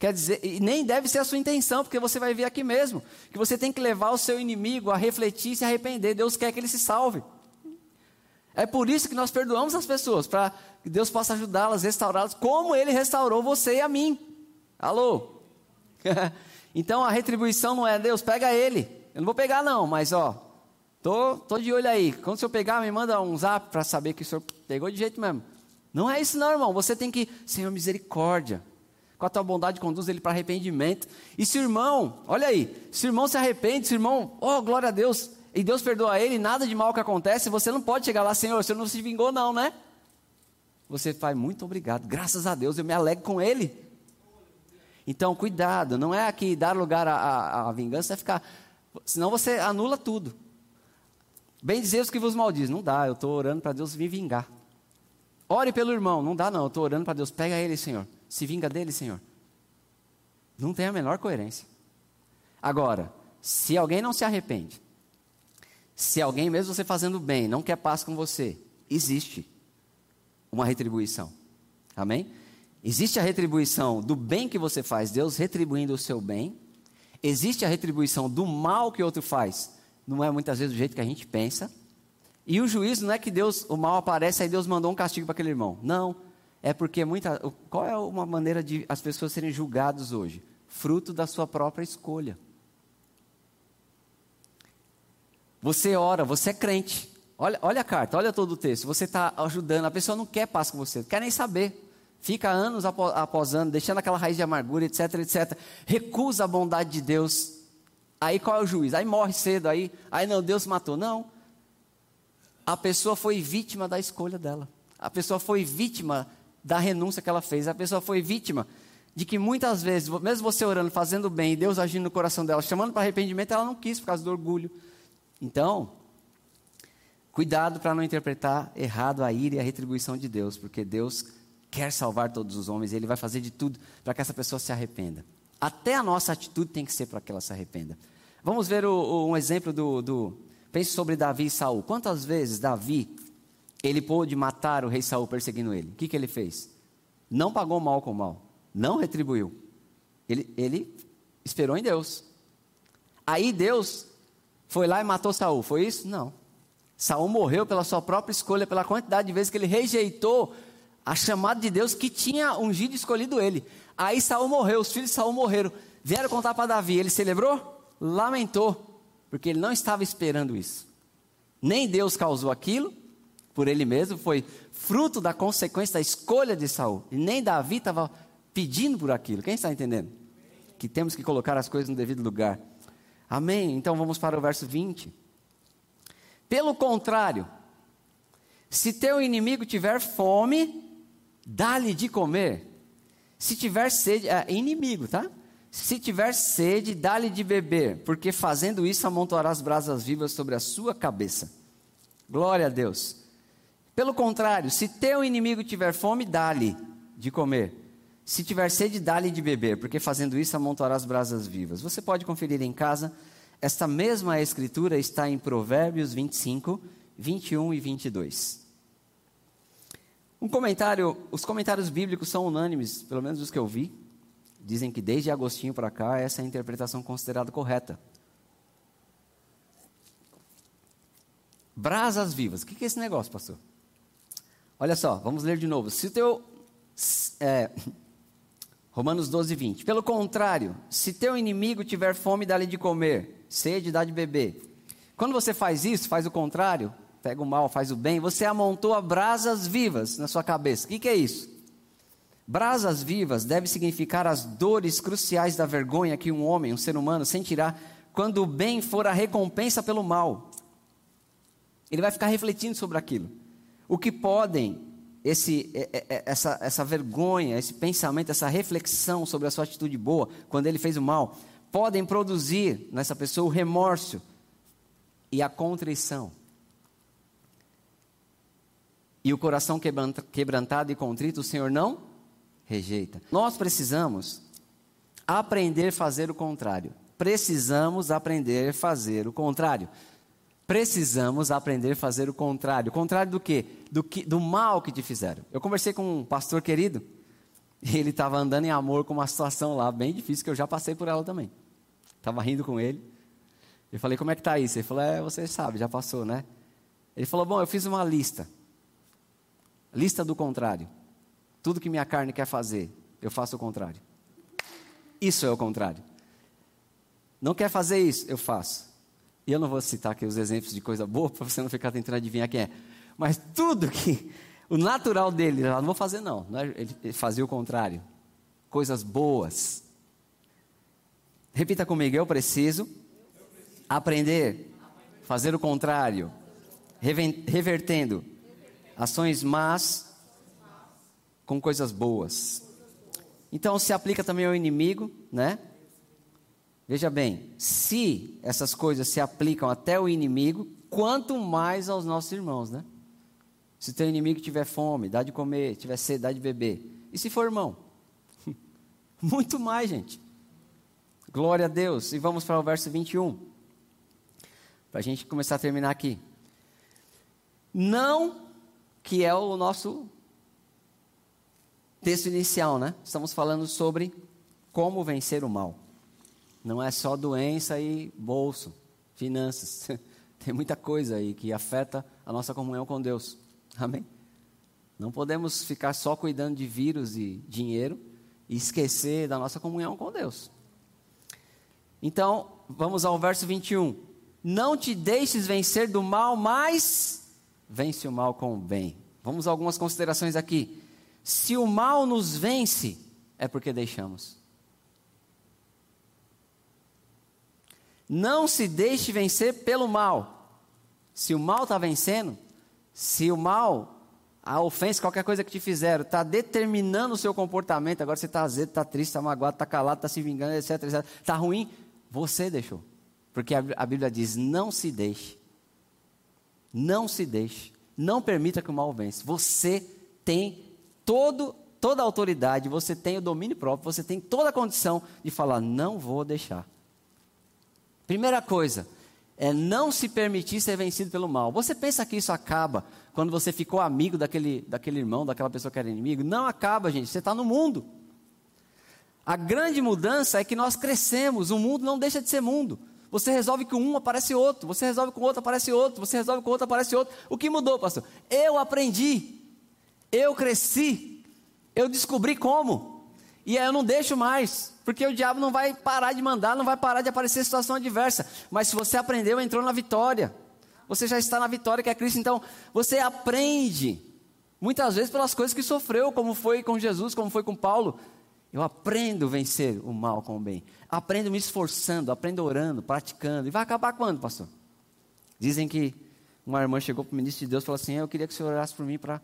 [0.00, 3.02] Quer dizer, e nem deve ser a sua intenção, porque você vai ver aqui mesmo,
[3.30, 6.14] que você tem que levar o seu inimigo a refletir e se arrepender.
[6.14, 7.22] Deus quer que ele se salve.
[8.54, 12.74] É por isso que nós perdoamos as pessoas, para que Deus possa ajudá-las, restaurá-las, como
[12.74, 14.18] Ele restaurou você e a mim.
[14.78, 15.42] Alô?
[16.74, 18.88] então a retribuição não é Deus, pega ele.
[19.14, 20.50] Eu não vou pegar, não, mas ó,
[21.02, 22.12] tô, tô de olho aí.
[22.12, 24.96] Quando o senhor pegar, me manda um zap para saber que o senhor pegou de
[24.96, 25.42] jeito mesmo.
[25.92, 26.72] Não é isso, não, irmão.
[26.72, 28.62] Você tem que, Senhor, misericórdia.
[29.20, 31.06] Com a tua bondade, conduz ele para arrependimento.
[31.36, 34.62] E se o irmão, olha aí, se o irmão se arrepende, se o irmão, oh,
[34.62, 38.06] glória a Deus, e Deus perdoa ele, nada de mal que acontece, você não pode
[38.06, 39.74] chegar lá, Senhor, você não se vingou, não, né?
[40.88, 43.90] Você faz muito obrigado, graças a Deus, eu me alegro com ele.
[45.06, 48.42] Então, cuidado, não é aqui dar lugar à, vingança, é ficar,
[49.04, 50.34] senão você anula tudo.
[51.62, 54.48] Bem dizer os que vos maldizem, não dá, eu estou orando para Deus me vingar.
[55.46, 58.46] Ore pelo irmão, não dá não, eu estou orando para Deus, pega ele, Senhor, se
[58.46, 59.20] vinga dele, Senhor.
[60.56, 61.66] Não tem a menor coerência.
[62.62, 63.12] Agora,
[63.42, 64.80] se alguém não se arrepende,
[65.96, 68.56] se alguém, mesmo você fazendo bem, não quer paz com você,
[68.88, 69.44] existe
[70.50, 71.32] uma retribuição.
[71.96, 72.30] Amém?
[72.84, 76.56] Existe a retribuição do bem que você faz, Deus retribuindo o seu bem.
[77.22, 79.72] Existe a retribuição do mal que outro faz,
[80.06, 81.70] não é muitas vezes do jeito que a gente pensa.
[82.46, 85.26] E o juízo não é que Deus, o mal aparece, aí Deus mandou um castigo
[85.26, 85.78] para aquele irmão.
[85.82, 86.29] Não.
[86.62, 87.38] É porque muita.
[87.68, 90.42] Qual é uma maneira de as pessoas serem julgadas hoje?
[90.68, 92.38] Fruto da sua própria escolha.
[95.62, 97.10] Você ora, você é crente.
[97.36, 98.86] Olha, olha a carta, olha todo o texto.
[98.86, 101.86] Você está ajudando, a pessoa não quer paz com você, não quer nem saber.
[102.20, 105.58] Fica anos após anos, deixando aquela raiz de amargura, etc, etc.
[105.86, 107.54] Recusa a bondade de Deus.
[108.20, 108.92] Aí qual é o juiz?
[108.92, 110.98] Aí morre cedo, aí, aí não, Deus matou.
[110.98, 111.24] Não.
[112.66, 114.68] A pessoa foi vítima da escolha dela.
[114.98, 116.26] A pessoa foi vítima
[116.62, 117.68] da renúncia que ela fez.
[117.68, 118.66] A pessoa foi vítima
[119.14, 122.92] de que muitas vezes, mesmo você orando, fazendo bem, Deus agindo no coração dela, chamando
[122.92, 124.70] para arrependimento, ela não quis por causa do orgulho.
[125.40, 125.92] Então,
[127.32, 131.26] cuidado para não interpretar errado a ira e a retribuição de Deus, porque Deus
[131.70, 134.58] quer salvar todos os homens e Ele vai fazer de tudo para que essa pessoa
[134.58, 135.24] se arrependa.
[135.60, 137.98] Até a nossa atitude tem que ser para que ela se arrependa.
[138.42, 140.38] Vamos ver o, o, um exemplo do, do.
[140.72, 141.82] Pense sobre Davi e Saul.
[141.82, 143.14] Quantas vezes Davi
[143.82, 145.88] ele pôde matar o rei Saul perseguindo ele?
[145.88, 146.70] O que, que ele fez?
[147.30, 148.42] Não pagou mal com mal.
[148.74, 149.52] Não retribuiu.
[150.28, 150.96] Ele, ele
[151.44, 152.24] esperou em Deus.
[153.26, 154.06] Aí Deus
[154.68, 155.62] foi lá e matou Saul.
[155.62, 156.06] Foi isso?
[156.06, 156.32] Não.
[156.96, 160.54] Saul morreu pela sua própria escolha, pela quantidade de vezes que ele rejeitou
[161.04, 163.64] a chamada de Deus que tinha ungido e escolhido ele.
[163.96, 165.72] Aí Saul morreu, os filhos de Saul morreram.
[166.04, 167.82] Vieram contar para Davi, ele celebrou?
[168.00, 169.00] Lamentou,
[169.30, 170.86] porque ele não estava esperando isso.
[171.60, 172.99] Nem Deus causou aquilo
[173.54, 177.04] por ele mesmo, foi fruto da consequência da escolha de Saul.
[177.10, 178.10] E nem Davi estava
[178.54, 179.42] pedindo por aquilo.
[179.42, 180.10] Quem está entendendo?
[180.78, 182.58] Que temos que colocar as coisas no devido lugar.
[183.28, 183.76] Amém?
[183.76, 185.12] Então vamos para o verso 20.
[186.48, 187.46] Pelo contrário,
[188.68, 191.04] se teu inimigo tiver fome,
[191.46, 192.66] dá-lhe de comer.
[193.38, 195.30] Se tiver sede, é inimigo, tá?
[195.70, 200.94] Se tiver sede, dá-lhe de beber, porque fazendo isso amontoarás brasas vivas sobre a sua
[200.94, 201.52] cabeça.
[202.28, 203.19] Glória a Deus.
[203.94, 206.76] Pelo contrário, se teu inimigo tiver fome, dá-lhe
[207.16, 207.74] de comer.
[208.24, 211.82] Se tiver sede, dá-lhe de beber, porque fazendo isso amontoarás brasas vivas.
[211.82, 213.12] Você pode conferir em casa,
[213.60, 216.80] esta mesma escritura está em Provérbios 25,
[217.18, 218.60] 21 e 22.
[220.40, 223.92] Um comentário, os comentários bíblicos são unânimes, pelo menos os que eu vi,
[224.60, 227.98] dizem que desde Agostinho para cá essa é a interpretação considerada correta.
[231.76, 233.58] Brasas vivas, o que é esse negócio, pastor?
[234.80, 235.90] Olha só, vamos ler de novo.
[235.90, 236.42] Se teu.
[237.38, 237.70] É,
[238.90, 239.84] Romanos 12, 20.
[239.84, 244.60] Pelo contrário, se teu inimigo tiver fome, dá-lhe de comer, sede, dá de beber.
[245.16, 249.02] Quando você faz isso, faz o contrário, pega o mal, faz o bem, você amontoa
[249.02, 250.86] brasas vivas na sua cabeça.
[250.86, 251.48] O que, que é isso?
[252.46, 257.24] Brasas vivas deve significar as dores cruciais da vergonha que um homem, um ser humano,
[257.24, 257.76] sentirá
[258.12, 260.50] quando o bem for a recompensa pelo mal.
[261.90, 263.39] Ele vai ficar refletindo sobre aquilo.
[263.90, 264.80] O que podem
[265.24, 265.68] esse,
[266.24, 270.96] essa, essa vergonha, esse pensamento, essa reflexão sobre a sua atitude boa, quando ele fez
[270.96, 271.36] o mal,
[271.72, 274.22] podem produzir nessa pessoa o remorso
[275.32, 276.30] e a contrição.
[279.24, 281.98] E o coração quebrantado e contrito, o Senhor não
[282.64, 283.20] rejeita.
[283.32, 284.40] Nós precisamos
[285.26, 286.94] aprender a fazer o contrário.
[287.18, 289.88] Precisamos aprender a fazer o contrário.
[290.70, 292.90] Precisamos aprender a fazer o contrário.
[292.90, 293.66] O contrário do quê?
[293.90, 295.44] Do, que, do mal que te fizeram.
[295.50, 297.02] Eu conversei com um pastor querido,
[297.82, 300.68] e ele estava andando em amor com uma situação lá bem difícil, que eu já
[300.68, 301.50] passei por ela também.
[302.16, 303.02] Estava rindo com ele.
[303.90, 304.78] Eu falei, como é que está isso?
[304.78, 306.44] Ele falou, é, você sabe, já passou, né?
[307.16, 308.48] Ele falou, bom, eu fiz uma lista.
[309.92, 310.88] Lista do contrário.
[311.64, 314.00] Tudo que minha carne quer fazer, eu faço o contrário.
[315.20, 316.00] Isso é o contrário.
[317.42, 318.89] Não quer fazer isso, eu faço.
[319.50, 321.90] E eu não vou citar aqui os exemplos de coisa boa para você não ficar
[321.90, 322.70] tentando adivinhar quem é.
[323.18, 324.30] Mas tudo que
[324.68, 326.46] o natural dele, não vou fazer não.
[327.02, 328.00] Ele fazia o contrário.
[328.68, 329.82] Coisas boas.
[331.52, 332.88] Repita comigo, eu preciso
[333.88, 334.72] aprender,
[335.24, 336.32] fazer o contrário,
[337.00, 338.24] revertendo
[338.96, 340.14] ações más
[341.44, 342.62] com coisas boas.
[343.50, 345.58] Então se aplica também ao inimigo, né?
[346.90, 352.68] Veja bem, se essas coisas se aplicam até o inimigo, quanto mais aos nossos irmãos,
[352.68, 352.84] né?
[353.78, 356.84] Se teu inimigo tiver fome, dá de comer, tiver sede, dá de beber.
[357.12, 357.76] E se for irmão?
[359.22, 360.20] Muito mais, gente.
[361.32, 362.12] Glória a Deus.
[362.12, 363.38] E vamos para o verso 21.
[364.90, 366.18] Para a gente começar a terminar aqui.
[367.72, 368.48] Não
[369.00, 370.08] que é o nosso
[372.02, 372.96] texto inicial, né?
[373.04, 374.12] Estamos falando sobre
[374.72, 375.79] como vencer o mal.
[376.62, 378.74] Não é só doença e bolso,
[379.14, 379.88] finanças.
[380.38, 383.36] Tem muita coisa aí que afeta a nossa comunhão com Deus.
[383.76, 384.06] Amém?
[384.98, 387.98] Não podemos ficar só cuidando de vírus e dinheiro
[388.48, 390.50] e esquecer da nossa comunhão com Deus.
[392.02, 393.96] Então, vamos ao verso 21.
[394.42, 397.30] Não te deixes vencer do mal, mas
[397.68, 398.96] vence o mal com o bem.
[399.22, 400.82] Vamos a algumas considerações aqui.
[401.22, 402.98] Se o mal nos vence,
[403.38, 404.39] é porque deixamos.
[408.12, 410.58] Não se deixe vencer pelo mal.
[411.14, 412.36] Se o mal está vencendo,
[412.92, 414.00] se o mal,
[414.42, 418.42] a ofensa, qualquer coisa que te fizeram, está determinando o seu comportamento, agora você está
[418.42, 421.04] azedo, está triste, está magoado, está calado, está se vingando, etc, etc.
[421.20, 421.70] Está ruim,
[422.10, 422.82] você deixou.
[423.32, 425.38] Porque a, Bíblia diz: não se deixe.
[426.72, 427.72] Não se deixe.
[427.96, 429.22] Não permita que o mal vença.
[429.24, 429.86] Você
[430.24, 430.64] tem
[431.04, 435.30] todo, toda a autoridade, você tem o domínio próprio, você tem toda a condição de
[435.30, 436.66] falar: não vou deixar.
[438.10, 438.88] Primeira coisa,
[439.36, 441.52] é não se permitir ser vencido pelo mal.
[441.52, 445.78] Você pensa que isso acaba quando você ficou amigo daquele, daquele irmão, daquela pessoa que
[445.78, 446.24] era inimigo?
[446.24, 447.08] Não acaba, gente.
[447.08, 447.84] Você está no mundo.
[449.24, 451.52] A grande mudança é que nós crescemos.
[451.52, 452.80] O mundo não deixa de ser mundo.
[453.12, 454.66] Você resolve com um, aparece outro.
[454.66, 456.04] Você resolve com outro, aparece outro.
[456.04, 457.14] Você resolve com outro, aparece outro.
[457.28, 458.02] O que mudou, pastor?
[458.28, 459.38] Eu aprendi.
[460.10, 461.24] Eu cresci.
[461.76, 462.89] Eu descobri como.
[463.44, 464.72] E aí eu não deixo mais.
[464.84, 468.26] Porque o diabo não vai parar de mandar, não vai parar de aparecer situação adversa.
[468.50, 470.34] Mas se você aprendeu, entrou na vitória.
[470.88, 472.18] Você já está na vitória que é Cristo.
[472.18, 472.42] Então,
[472.74, 474.00] você aprende.
[474.60, 477.98] Muitas vezes pelas coisas que sofreu, como foi com Jesus, como foi com Paulo.
[478.52, 480.64] Eu aprendo a vencer o mal com o bem.
[480.88, 483.46] Aprendo me esforçando, aprendo orando, praticando.
[483.46, 484.48] E vai acabar quando, pastor?
[485.38, 485.94] Dizem que
[486.44, 488.36] uma irmã chegou para o ministro de Deus e falou assim: Eu queria que o
[488.36, 489.22] senhor orasse por mim para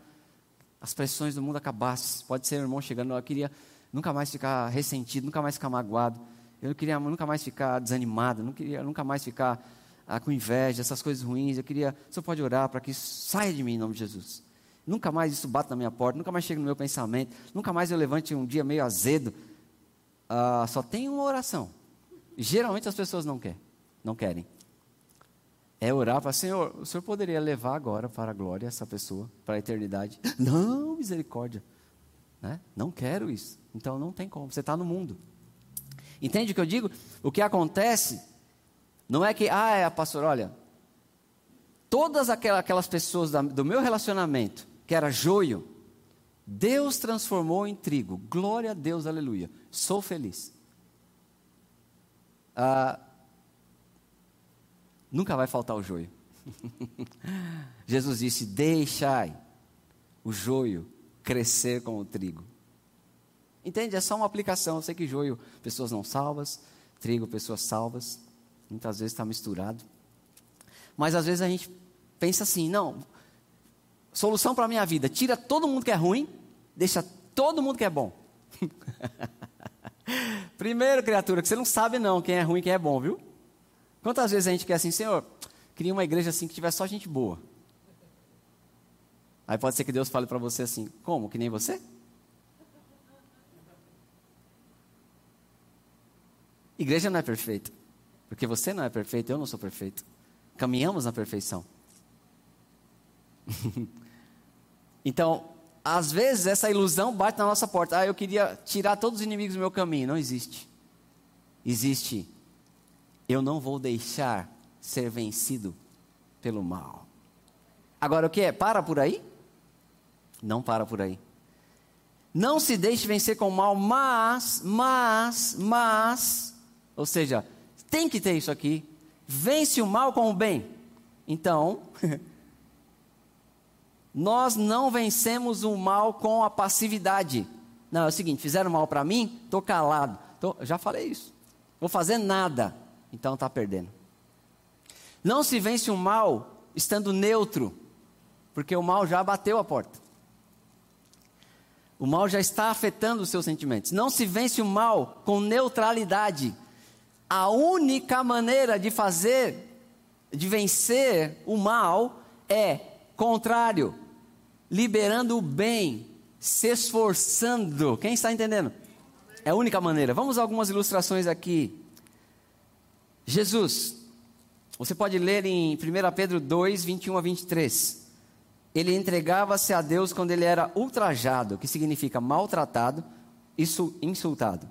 [0.81, 2.25] as pressões do mundo acabassem.
[2.27, 3.51] Pode ser irmão chegando, eu queria
[3.97, 6.21] nunca mais ficar ressentido, nunca mais ficar magoado.
[6.61, 9.67] Eu não queria nunca mais ficar desanimado, não queria nunca mais ficar
[10.07, 11.57] ah, com inveja, essas coisas ruins.
[11.57, 14.45] Eu queria, você pode orar para que isso saia de mim em nome de Jesus.
[14.87, 17.91] Nunca mais isso bata na minha porta, nunca mais chega no meu pensamento, nunca mais
[17.91, 19.33] eu levante um dia meio azedo.
[20.29, 21.71] Ah, só tem uma oração.
[22.37, 23.59] Geralmente as pessoas não querem,
[24.05, 24.47] não querem.
[25.81, 29.55] É orar para Senhor, o Senhor poderia levar agora para a glória essa pessoa, para
[29.55, 30.21] a eternidade?
[30.39, 31.63] Não, misericórdia.
[32.41, 32.61] Né?
[32.75, 33.59] Não quero isso.
[33.75, 35.19] Então não tem como, você está no mundo.
[36.21, 36.91] Entende o que eu digo?
[37.23, 38.21] O que acontece
[39.09, 40.53] não é que, ah, é, pastor, olha,
[41.89, 45.69] todas aquelas pessoas do meu relacionamento, que era joio,
[46.47, 48.21] Deus transformou em trigo.
[48.31, 49.51] Glória a Deus, aleluia.
[49.71, 50.53] Sou feliz.
[52.55, 52.99] Ah,
[55.11, 56.11] nunca vai faltar o joio.
[57.87, 59.37] Jesus disse: Deixai
[60.25, 60.87] o joio
[61.27, 62.45] crescer com o trigo.
[63.65, 63.97] Entende?
[63.97, 64.77] É só uma aplicação.
[64.77, 66.61] Eu sei que joio, pessoas não salvas,
[67.01, 68.21] trigo, pessoas salvas.
[68.71, 69.83] Muitas vezes está misturado.
[70.97, 71.69] Mas às vezes a gente
[72.21, 73.05] pensa assim: não,
[74.13, 76.29] solução para a minha vida: tira todo mundo que é ruim,
[76.77, 77.03] deixa
[77.35, 78.17] todo mundo que é bom.
[80.57, 83.21] Primeiro, criatura, que você não sabe não quem é ruim e quem é bom, viu?
[84.01, 85.25] Quantas vezes a gente quer assim, Senhor,
[85.75, 87.41] queria uma igreja assim que tivesse só gente boa.
[89.47, 91.29] Aí pode ser que Deus fale para você assim: como?
[91.29, 91.81] Que nem você?
[96.79, 97.71] Igreja não é perfeita.
[98.29, 100.05] Porque você não é perfeito, eu não sou perfeito.
[100.57, 101.65] Caminhamos na perfeição.
[105.05, 105.49] então,
[105.85, 107.99] às vezes essa ilusão bate na nossa porta.
[107.99, 110.09] Ah, eu queria tirar todos os inimigos do meu caminho.
[110.09, 110.69] Não existe.
[111.65, 112.29] Existe.
[113.29, 115.75] Eu não vou deixar ser vencido
[116.43, 117.07] pelo mal.
[118.01, 118.53] Agora o que é?
[118.53, 119.23] Para por aí?
[120.43, 121.19] Não para por aí.
[122.33, 126.55] Não se deixe vencer com o mal, mas, mas, mas,
[126.95, 127.47] ou seja,
[127.91, 128.85] tem que ter isso aqui.
[129.27, 130.67] Vence o mal com o bem.
[131.27, 131.81] Então,
[134.15, 137.47] nós não vencemos o mal com a passividade.
[137.91, 140.19] Não, é o seguinte: fizeram mal para mim, estou calado.
[140.39, 141.33] Tô, já falei isso.
[141.81, 142.77] Vou fazer nada.
[143.13, 143.89] Então está perdendo.
[145.25, 147.75] Não se vence o mal estando neutro,
[148.53, 150.06] porque o mal já bateu a porta.
[151.99, 153.91] O mal já está afetando os seus sentimentos.
[153.91, 156.55] Não se vence o mal com neutralidade.
[157.29, 159.81] A única maneira de fazer,
[160.31, 162.81] de vencer o mal é
[163.17, 163.95] contrário,
[164.71, 166.07] liberando o bem,
[166.39, 167.97] se esforçando.
[167.97, 168.71] Quem está entendendo?
[169.45, 170.13] É a única maneira.
[170.13, 171.75] Vamos a algumas ilustrações aqui.
[173.25, 173.97] Jesus,
[174.79, 175.79] você pode ler em 1
[176.15, 178.06] Pedro 2, 21 a 23
[178.79, 183.03] ele entregava-se a Deus quando ele era ultrajado, que significa maltratado,
[183.57, 184.69] isso insultado.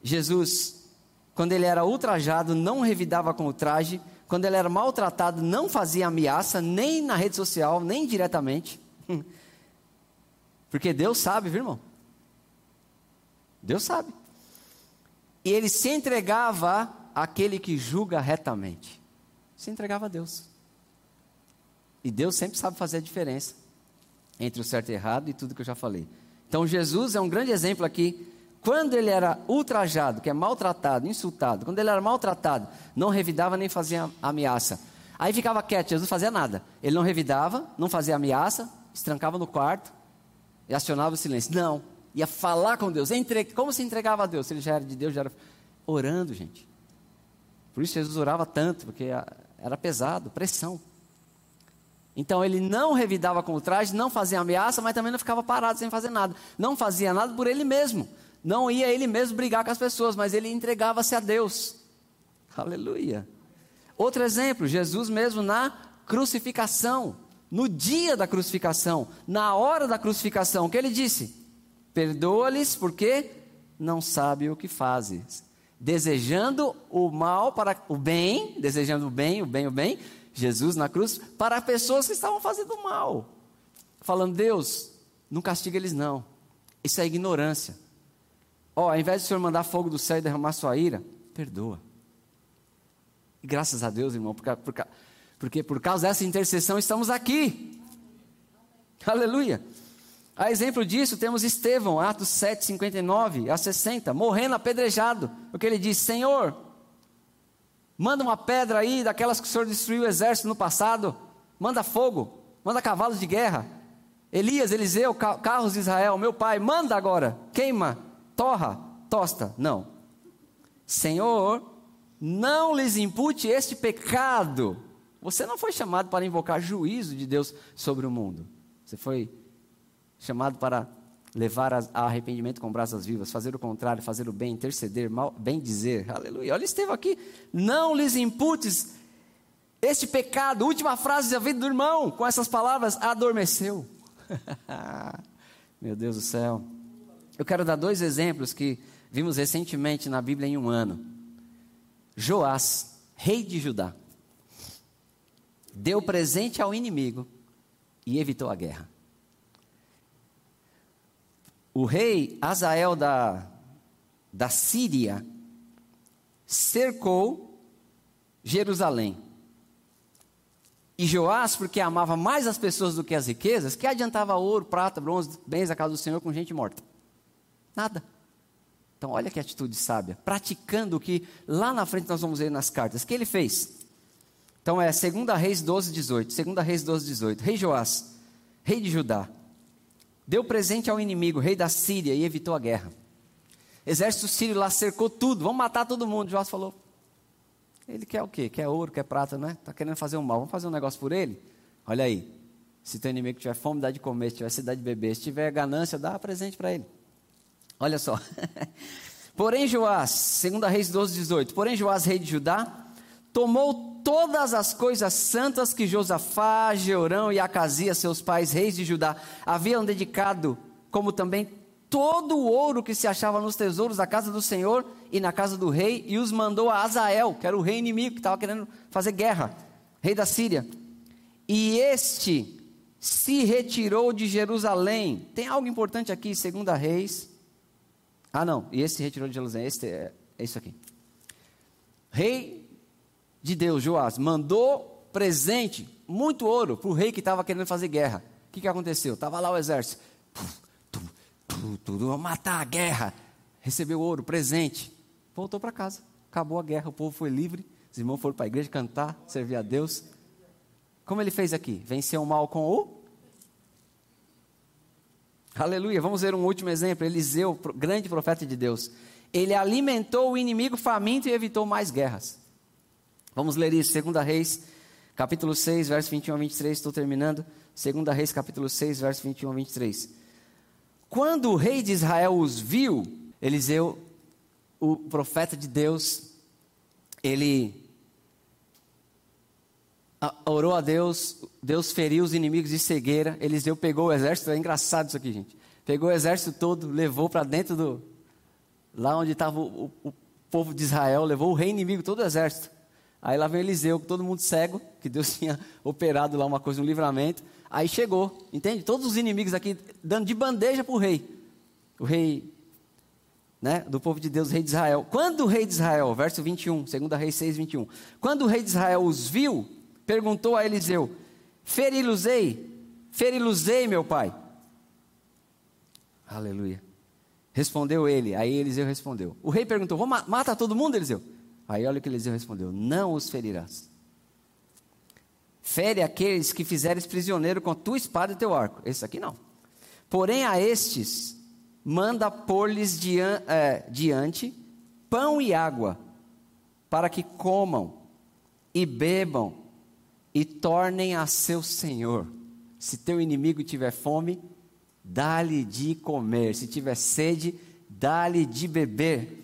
[0.00, 0.88] Jesus,
[1.34, 6.06] quando ele era ultrajado, não revidava com o traje, quando ele era maltratado, não fazia
[6.06, 8.80] ameaça, nem na rede social, nem diretamente.
[10.70, 11.80] Porque Deus sabe, viu, irmão?
[13.60, 14.12] Deus sabe.
[15.44, 19.02] E ele se entregava àquele que julga retamente.
[19.56, 20.51] Se entregava a Deus.
[22.04, 23.54] E Deus sempre sabe fazer a diferença
[24.38, 26.06] entre o certo e o errado e tudo que eu já falei.
[26.48, 28.28] Então Jesus é um grande exemplo aqui.
[28.60, 33.68] Quando ele era ultrajado, que é maltratado, insultado, quando ele era maltratado, não revidava nem
[33.68, 34.80] fazia ameaça.
[35.18, 36.62] Aí ficava quieto, Jesus não fazia nada.
[36.82, 39.92] Ele não revidava, não fazia ameaça, se trancava no quarto
[40.68, 41.54] e acionava o silêncio.
[41.54, 41.82] Não,
[42.14, 43.10] ia falar com Deus.
[43.10, 43.44] Entre...
[43.44, 44.46] Como se entregava a Deus?
[44.46, 45.32] Se ele já era de Deus, já era
[45.86, 46.68] orando, gente.
[47.74, 49.04] Por isso Jesus orava tanto, porque
[49.58, 50.80] era pesado, pressão.
[52.14, 55.78] Então ele não revidava com o traje, não fazia ameaça, mas também não ficava parado
[55.78, 56.34] sem fazer nada.
[56.58, 58.08] Não fazia nada por ele mesmo.
[58.44, 61.76] Não ia ele mesmo brigar com as pessoas, mas ele entregava-se a Deus.
[62.56, 63.26] Aleluia.
[63.96, 65.72] Outro exemplo, Jesus mesmo na
[66.04, 67.16] crucificação,
[67.50, 71.34] no dia da crucificação, na hora da crucificação, o que ele disse?
[71.94, 73.30] Perdoa-lhes porque
[73.78, 75.24] não sabe o que fazem.
[75.78, 79.98] Desejando o mal para o bem, desejando o bem, o bem, o bem,
[80.32, 83.28] Jesus na cruz para pessoas que estavam fazendo mal.
[84.00, 84.92] Falando, Deus,
[85.30, 86.24] não castiga eles não.
[86.82, 87.76] Isso é ignorância.
[88.74, 91.02] Ó, oh, ao invés de o Senhor mandar fogo do céu e derramar sua ira,
[91.34, 91.80] perdoa.
[93.42, 94.84] E graças a Deus, irmão, porque, porque,
[95.38, 97.80] porque por causa dessa intercessão estamos aqui.
[99.04, 99.62] Aleluia.
[100.34, 105.30] A exemplo disso, temos Estevão, Atos 7, 59 a 60, morrendo apedrejado.
[105.52, 106.56] O que ele diz: Senhor,
[108.02, 111.14] Manda uma pedra aí, daquelas que o Senhor destruiu o exército no passado.
[111.56, 113.64] Manda fogo, manda cavalos de guerra.
[114.32, 117.96] Elias, Eliseu, carros de Israel, meu pai, manda agora, queima,
[118.34, 118.76] torra,
[119.08, 119.54] tosta.
[119.56, 119.86] Não.
[120.84, 121.62] Senhor,
[122.20, 124.82] não lhes impute este pecado.
[125.20, 128.48] Você não foi chamado para invocar juízo de Deus sobre o mundo.
[128.84, 129.32] Você foi
[130.18, 130.88] chamado para
[131.34, 135.58] levar a, arrependimento com brasas vivas, fazer o contrário, fazer o bem, interceder, mal, bem
[135.58, 136.52] dizer, aleluia.
[136.52, 137.18] Olha, esteve aqui,
[137.52, 138.94] não lhes imputes
[139.82, 143.84] este pecado, última frase da vida do irmão, com essas palavras, adormeceu.
[145.82, 146.62] Meu Deus do céu.
[147.36, 148.78] Eu quero dar dois exemplos que
[149.10, 151.04] vimos recentemente na Bíblia em um ano.
[152.16, 153.92] Joás, rei de Judá.
[155.74, 157.26] deu presente ao inimigo
[158.06, 158.88] e evitou a guerra.
[161.74, 163.46] O rei Azael da,
[164.32, 165.24] da Síria
[166.46, 167.58] cercou
[168.44, 169.16] Jerusalém.
[170.98, 175.00] E Joás, porque amava mais as pessoas do que as riquezas, que adiantava ouro, prata,
[175.00, 176.82] bronze, bens à casa do Senhor com gente morta?
[177.74, 178.04] Nada.
[178.98, 182.70] Então, olha que atitude sábia, praticando o que lá na frente nós vamos ver nas
[182.70, 183.02] cartas.
[183.02, 183.82] O que ele fez?
[184.62, 186.44] Então é 2 Reis 12, 18.
[186.44, 187.40] 2 Reis 12, 18.
[187.40, 188.14] Rei Joás,
[188.62, 189.28] rei de Judá,
[190.26, 192.90] deu presente ao inimigo, rei da Síria, e evitou a guerra.
[193.84, 196.30] Exército sírio lá cercou tudo, vamos matar todo mundo.
[196.30, 196.74] Joás falou:
[197.88, 198.48] ele quer o quê?
[198.48, 199.56] Quer ouro, quer prata, né?
[199.60, 201.42] Está querendo fazer um mal, vamos fazer um negócio por ele?
[201.84, 202.32] Olha aí,
[202.82, 205.50] se teu inimigo tiver fome, dá de comer, se tiver sede, de beber, se tiver
[205.50, 206.86] ganância, dá presente para ele.
[207.78, 208.20] Olha só.
[209.36, 211.54] Porém, Joás, 2 Reis 12, 18.
[211.54, 212.86] Porém, Joás, rei de Judá,
[213.32, 219.16] tomou todas as coisas santas que Josafá, Jeorão e Acasias, seus pais, reis de Judá,
[219.44, 220.56] haviam dedicado,
[220.90, 221.48] como também
[221.88, 225.56] todo o ouro que se achava nos tesouros da casa do Senhor e na casa
[225.56, 228.66] do rei, e os mandou a Azael, que era o rei inimigo, que estava querendo
[228.90, 229.56] fazer guerra,
[230.00, 230.66] rei da Síria.
[231.46, 232.58] E este
[232.98, 235.28] se retirou de Jerusalém.
[235.34, 237.32] Tem algo importante aqui, segunda Reis
[238.32, 240.74] ah, não, e esse retirou de Jerusalém, esse é, é isso aqui.
[242.10, 242.61] Rei
[243.42, 248.22] de Deus, Joás, mandou presente, muito ouro, para o rei que estava querendo fazer guerra.
[248.48, 249.14] O que, que aconteceu?
[249.14, 250.02] Estava lá o exército.
[251.84, 253.14] Tudo, matar a guerra.
[253.60, 254.96] Recebeu ouro, presente.
[255.34, 256.02] Voltou para casa.
[256.30, 257.66] Acabou a guerra, o povo foi livre.
[257.90, 260.04] Os irmãos foram para a igreja cantar, servir a Deus.
[261.04, 261.82] Como ele fez aqui?
[261.84, 263.02] Venceu o mal com o
[265.54, 266.00] Aleluia.
[266.00, 267.04] Vamos ver um último exemplo.
[267.04, 268.90] Eliseu, grande profeta de Deus.
[269.32, 272.41] Ele alimentou o inimigo faminto e evitou mais guerras.
[273.34, 274.00] Vamos ler isso.
[274.00, 274.62] 2 Reis,
[275.14, 276.78] capítulo 6, verso 21 a 23.
[276.78, 277.44] Estou terminando.
[277.74, 280.08] 2 Reis, capítulo 6, verso 21 a 23.
[281.08, 283.02] Quando o rei de Israel os viu,
[283.40, 283.98] Eliseu,
[284.80, 286.30] o profeta de Deus,
[287.22, 287.82] ele
[290.44, 293.36] orou a Deus, Deus feriu os inimigos de cegueira.
[293.40, 295.56] Eliseu pegou o exército, é engraçado isso aqui, gente.
[295.84, 298.02] Pegou o exército todo, levou para dentro do.
[298.94, 300.14] Lá onde estava o, o, o,
[300.50, 302.70] povo de Israel, levou o rei inimigo, todo o exército.
[303.22, 306.84] Aí lá vem Eliseu, todo mundo cego, que Deus tinha operado lá uma coisa, um
[306.84, 307.44] livramento.
[307.70, 308.82] Aí chegou, entende?
[308.82, 311.24] Todos os inimigos aqui dando de bandeja para o rei.
[312.00, 312.52] O rei
[313.62, 315.06] né, do povo de Deus, rei de Israel.
[315.08, 317.86] Quando o rei de Israel, verso 21, 2 Reis 6, 21.
[318.20, 319.68] Quando o rei de Israel os viu,
[320.04, 321.08] perguntou a Eliseu:
[321.62, 322.68] Feriluzei,
[323.12, 324.34] feriluzei, meu pai.
[326.26, 326.82] Aleluia.
[327.52, 329.36] Respondeu ele, aí Eliseu respondeu.
[329.40, 331.22] O rei perguntou: Vamos mata todo mundo, Eliseu?
[331.68, 333.90] Aí olha o que Eliseu respondeu: Não os ferirás.
[335.62, 338.82] Fere aqueles que fizeres prisioneiro com tua espada e teu arco.
[338.84, 339.36] Esse aqui não.
[340.10, 341.36] Porém a estes
[341.84, 343.00] manda pôr-lhes
[343.46, 344.54] é, diante
[345.08, 345.98] pão e água,
[346.88, 347.98] para que comam
[348.72, 349.54] e bebam
[350.34, 352.26] e tornem a seu senhor.
[352.78, 354.42] Se teu inimigo tiver fome,
[355.04, 356.54] dá-lhe de comer.
[356.54, 357.54] Se tiver sede,
[357.88, 359.41] dá-lhe de beber.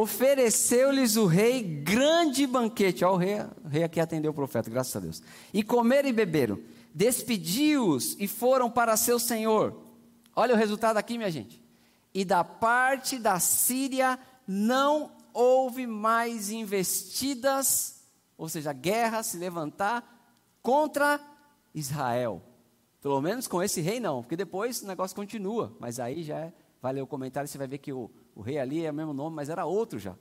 [0.00, 3.04] Ofereceu-lhes o rei grande banquete.
[3.04, 5.22] Olha o rei, o rei aqui atendeu o profeta, graças a Deus.
[5.52, 6.60] E comeram e beberam.
[6.94, 9.76] Despediu-os e foram para seu senhor.
[10.34, 11.62] Olha o resultado aqui, minha gente.
[12.12, 17.98] E da parte da Síria não houve mais investidas
[18.38, 20.04] ou seja, guerra se levantar
[20.62, 21.20] contra
[21.74, 22.40] Israel.
[23.00, 26.52] Pelo menos com esse rei não, porque depois o negócio continua, mas aí já é,
[26.80, 28.08] vai ler o comentário, você vai ver que o,
[28.38, 30.16] o rei ali é o mesmo nome, mas era outro já.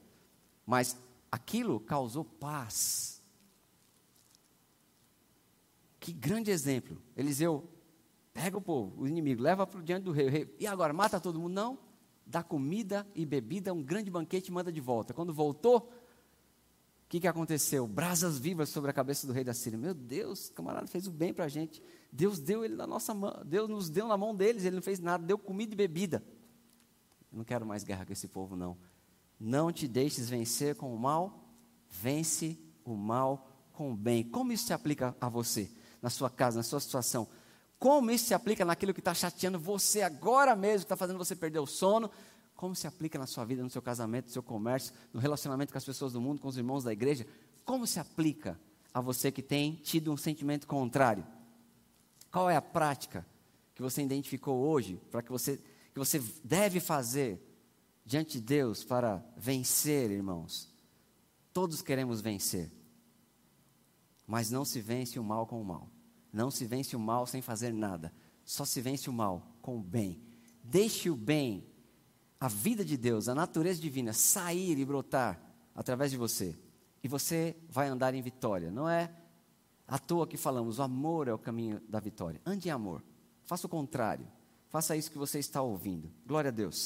[0.65, 0.97] Mas
[1.31, 3.21] aquilo causou paz.
[5.99, 6.99] Que grande exemplo.
[7.15, 7.69] Eliseu
[8.33, 10.55] pega o povo, o inimigo, leva para diante do rei, rei.
[10.59, 11.53] E agora, mata todo mundo?
[11.53, 11.77] Não.
[12.25, 15.13] Dá comida e bebida, um grande banquete e manda de volta.
[15.13, 17.85] Quando voltou, o que, que aconteceu?
[17.87, 19.77] Brasas vivas sobre a cabeça do rei da Síria.
[19.77, 21.83] Meu Deus, camarada fez o bem para a gente.
[22.11, 24.99] Deus deu ele na nossa mão, Deus nos deu na mão deles, ele não fez
[24.99, 26.23] nada, deu comida e bebida.
[27.37, 28.75] Não quero mais guerra com esse povo, não.
[29.39, 31.47] Não te deixes vencer com o mal,
[31.87, 34.23] vence o mal com o bem.
[34.23, 35.69] Como isso se aplica a você,
[36.01, 37.27] na sua casa, na sua situação?
[37.77, 41.35] Como isso se aplica naquilo que está chateando você agora mesmo, que está fazendo você
[41.35, 42.09] perder o sono,
[42.55, 45.77] como se aplica na sua vida, no seu casamento, no seu comércio, no relacionamento com
[45.77, 47.27] as pessoas do mundo, com os irmãos da igreja?
[47.63, 48.59] Como se aplica
[48.91, 51.23] a você que tem tido um sentimento contrário?
[52.31, 53.23] Qual é a prática
[53.75, 55.61] que você identificou hoje para que você
[55.97, 57.41] que você deve fazer
[58.05, 60.71] diante de Deus para vencer, irmãos?
[61.51, 62.71] Todos queremos vencer.
[64.27, 65.89] Mas não se vence o mal com o mal.
[66.31, 68.13] Não se vence o mal sem fazer nada.
[68.45, 70.21] Só se vence o mal com o bem.
[70.63, 71.65] Deixe o bem,
[72.39, 75.41] a vida de Deus, a natureza divina sair e brotar
[75.73, 76.55] através de você.
[77.03, 78.69] E você vai andar em vitória.
[78.69, 79.11] Não é
[79.87, 82.39] à toa que falamos, o amor é o caminho da vitória.
[82.45, 83.03] Ande em amor.
[83.45, 84.36] Faça o contrário.
[84.69, 86.11] Faça isso que você está ouvindo.
[86.25, 86.75] Glória a Deus.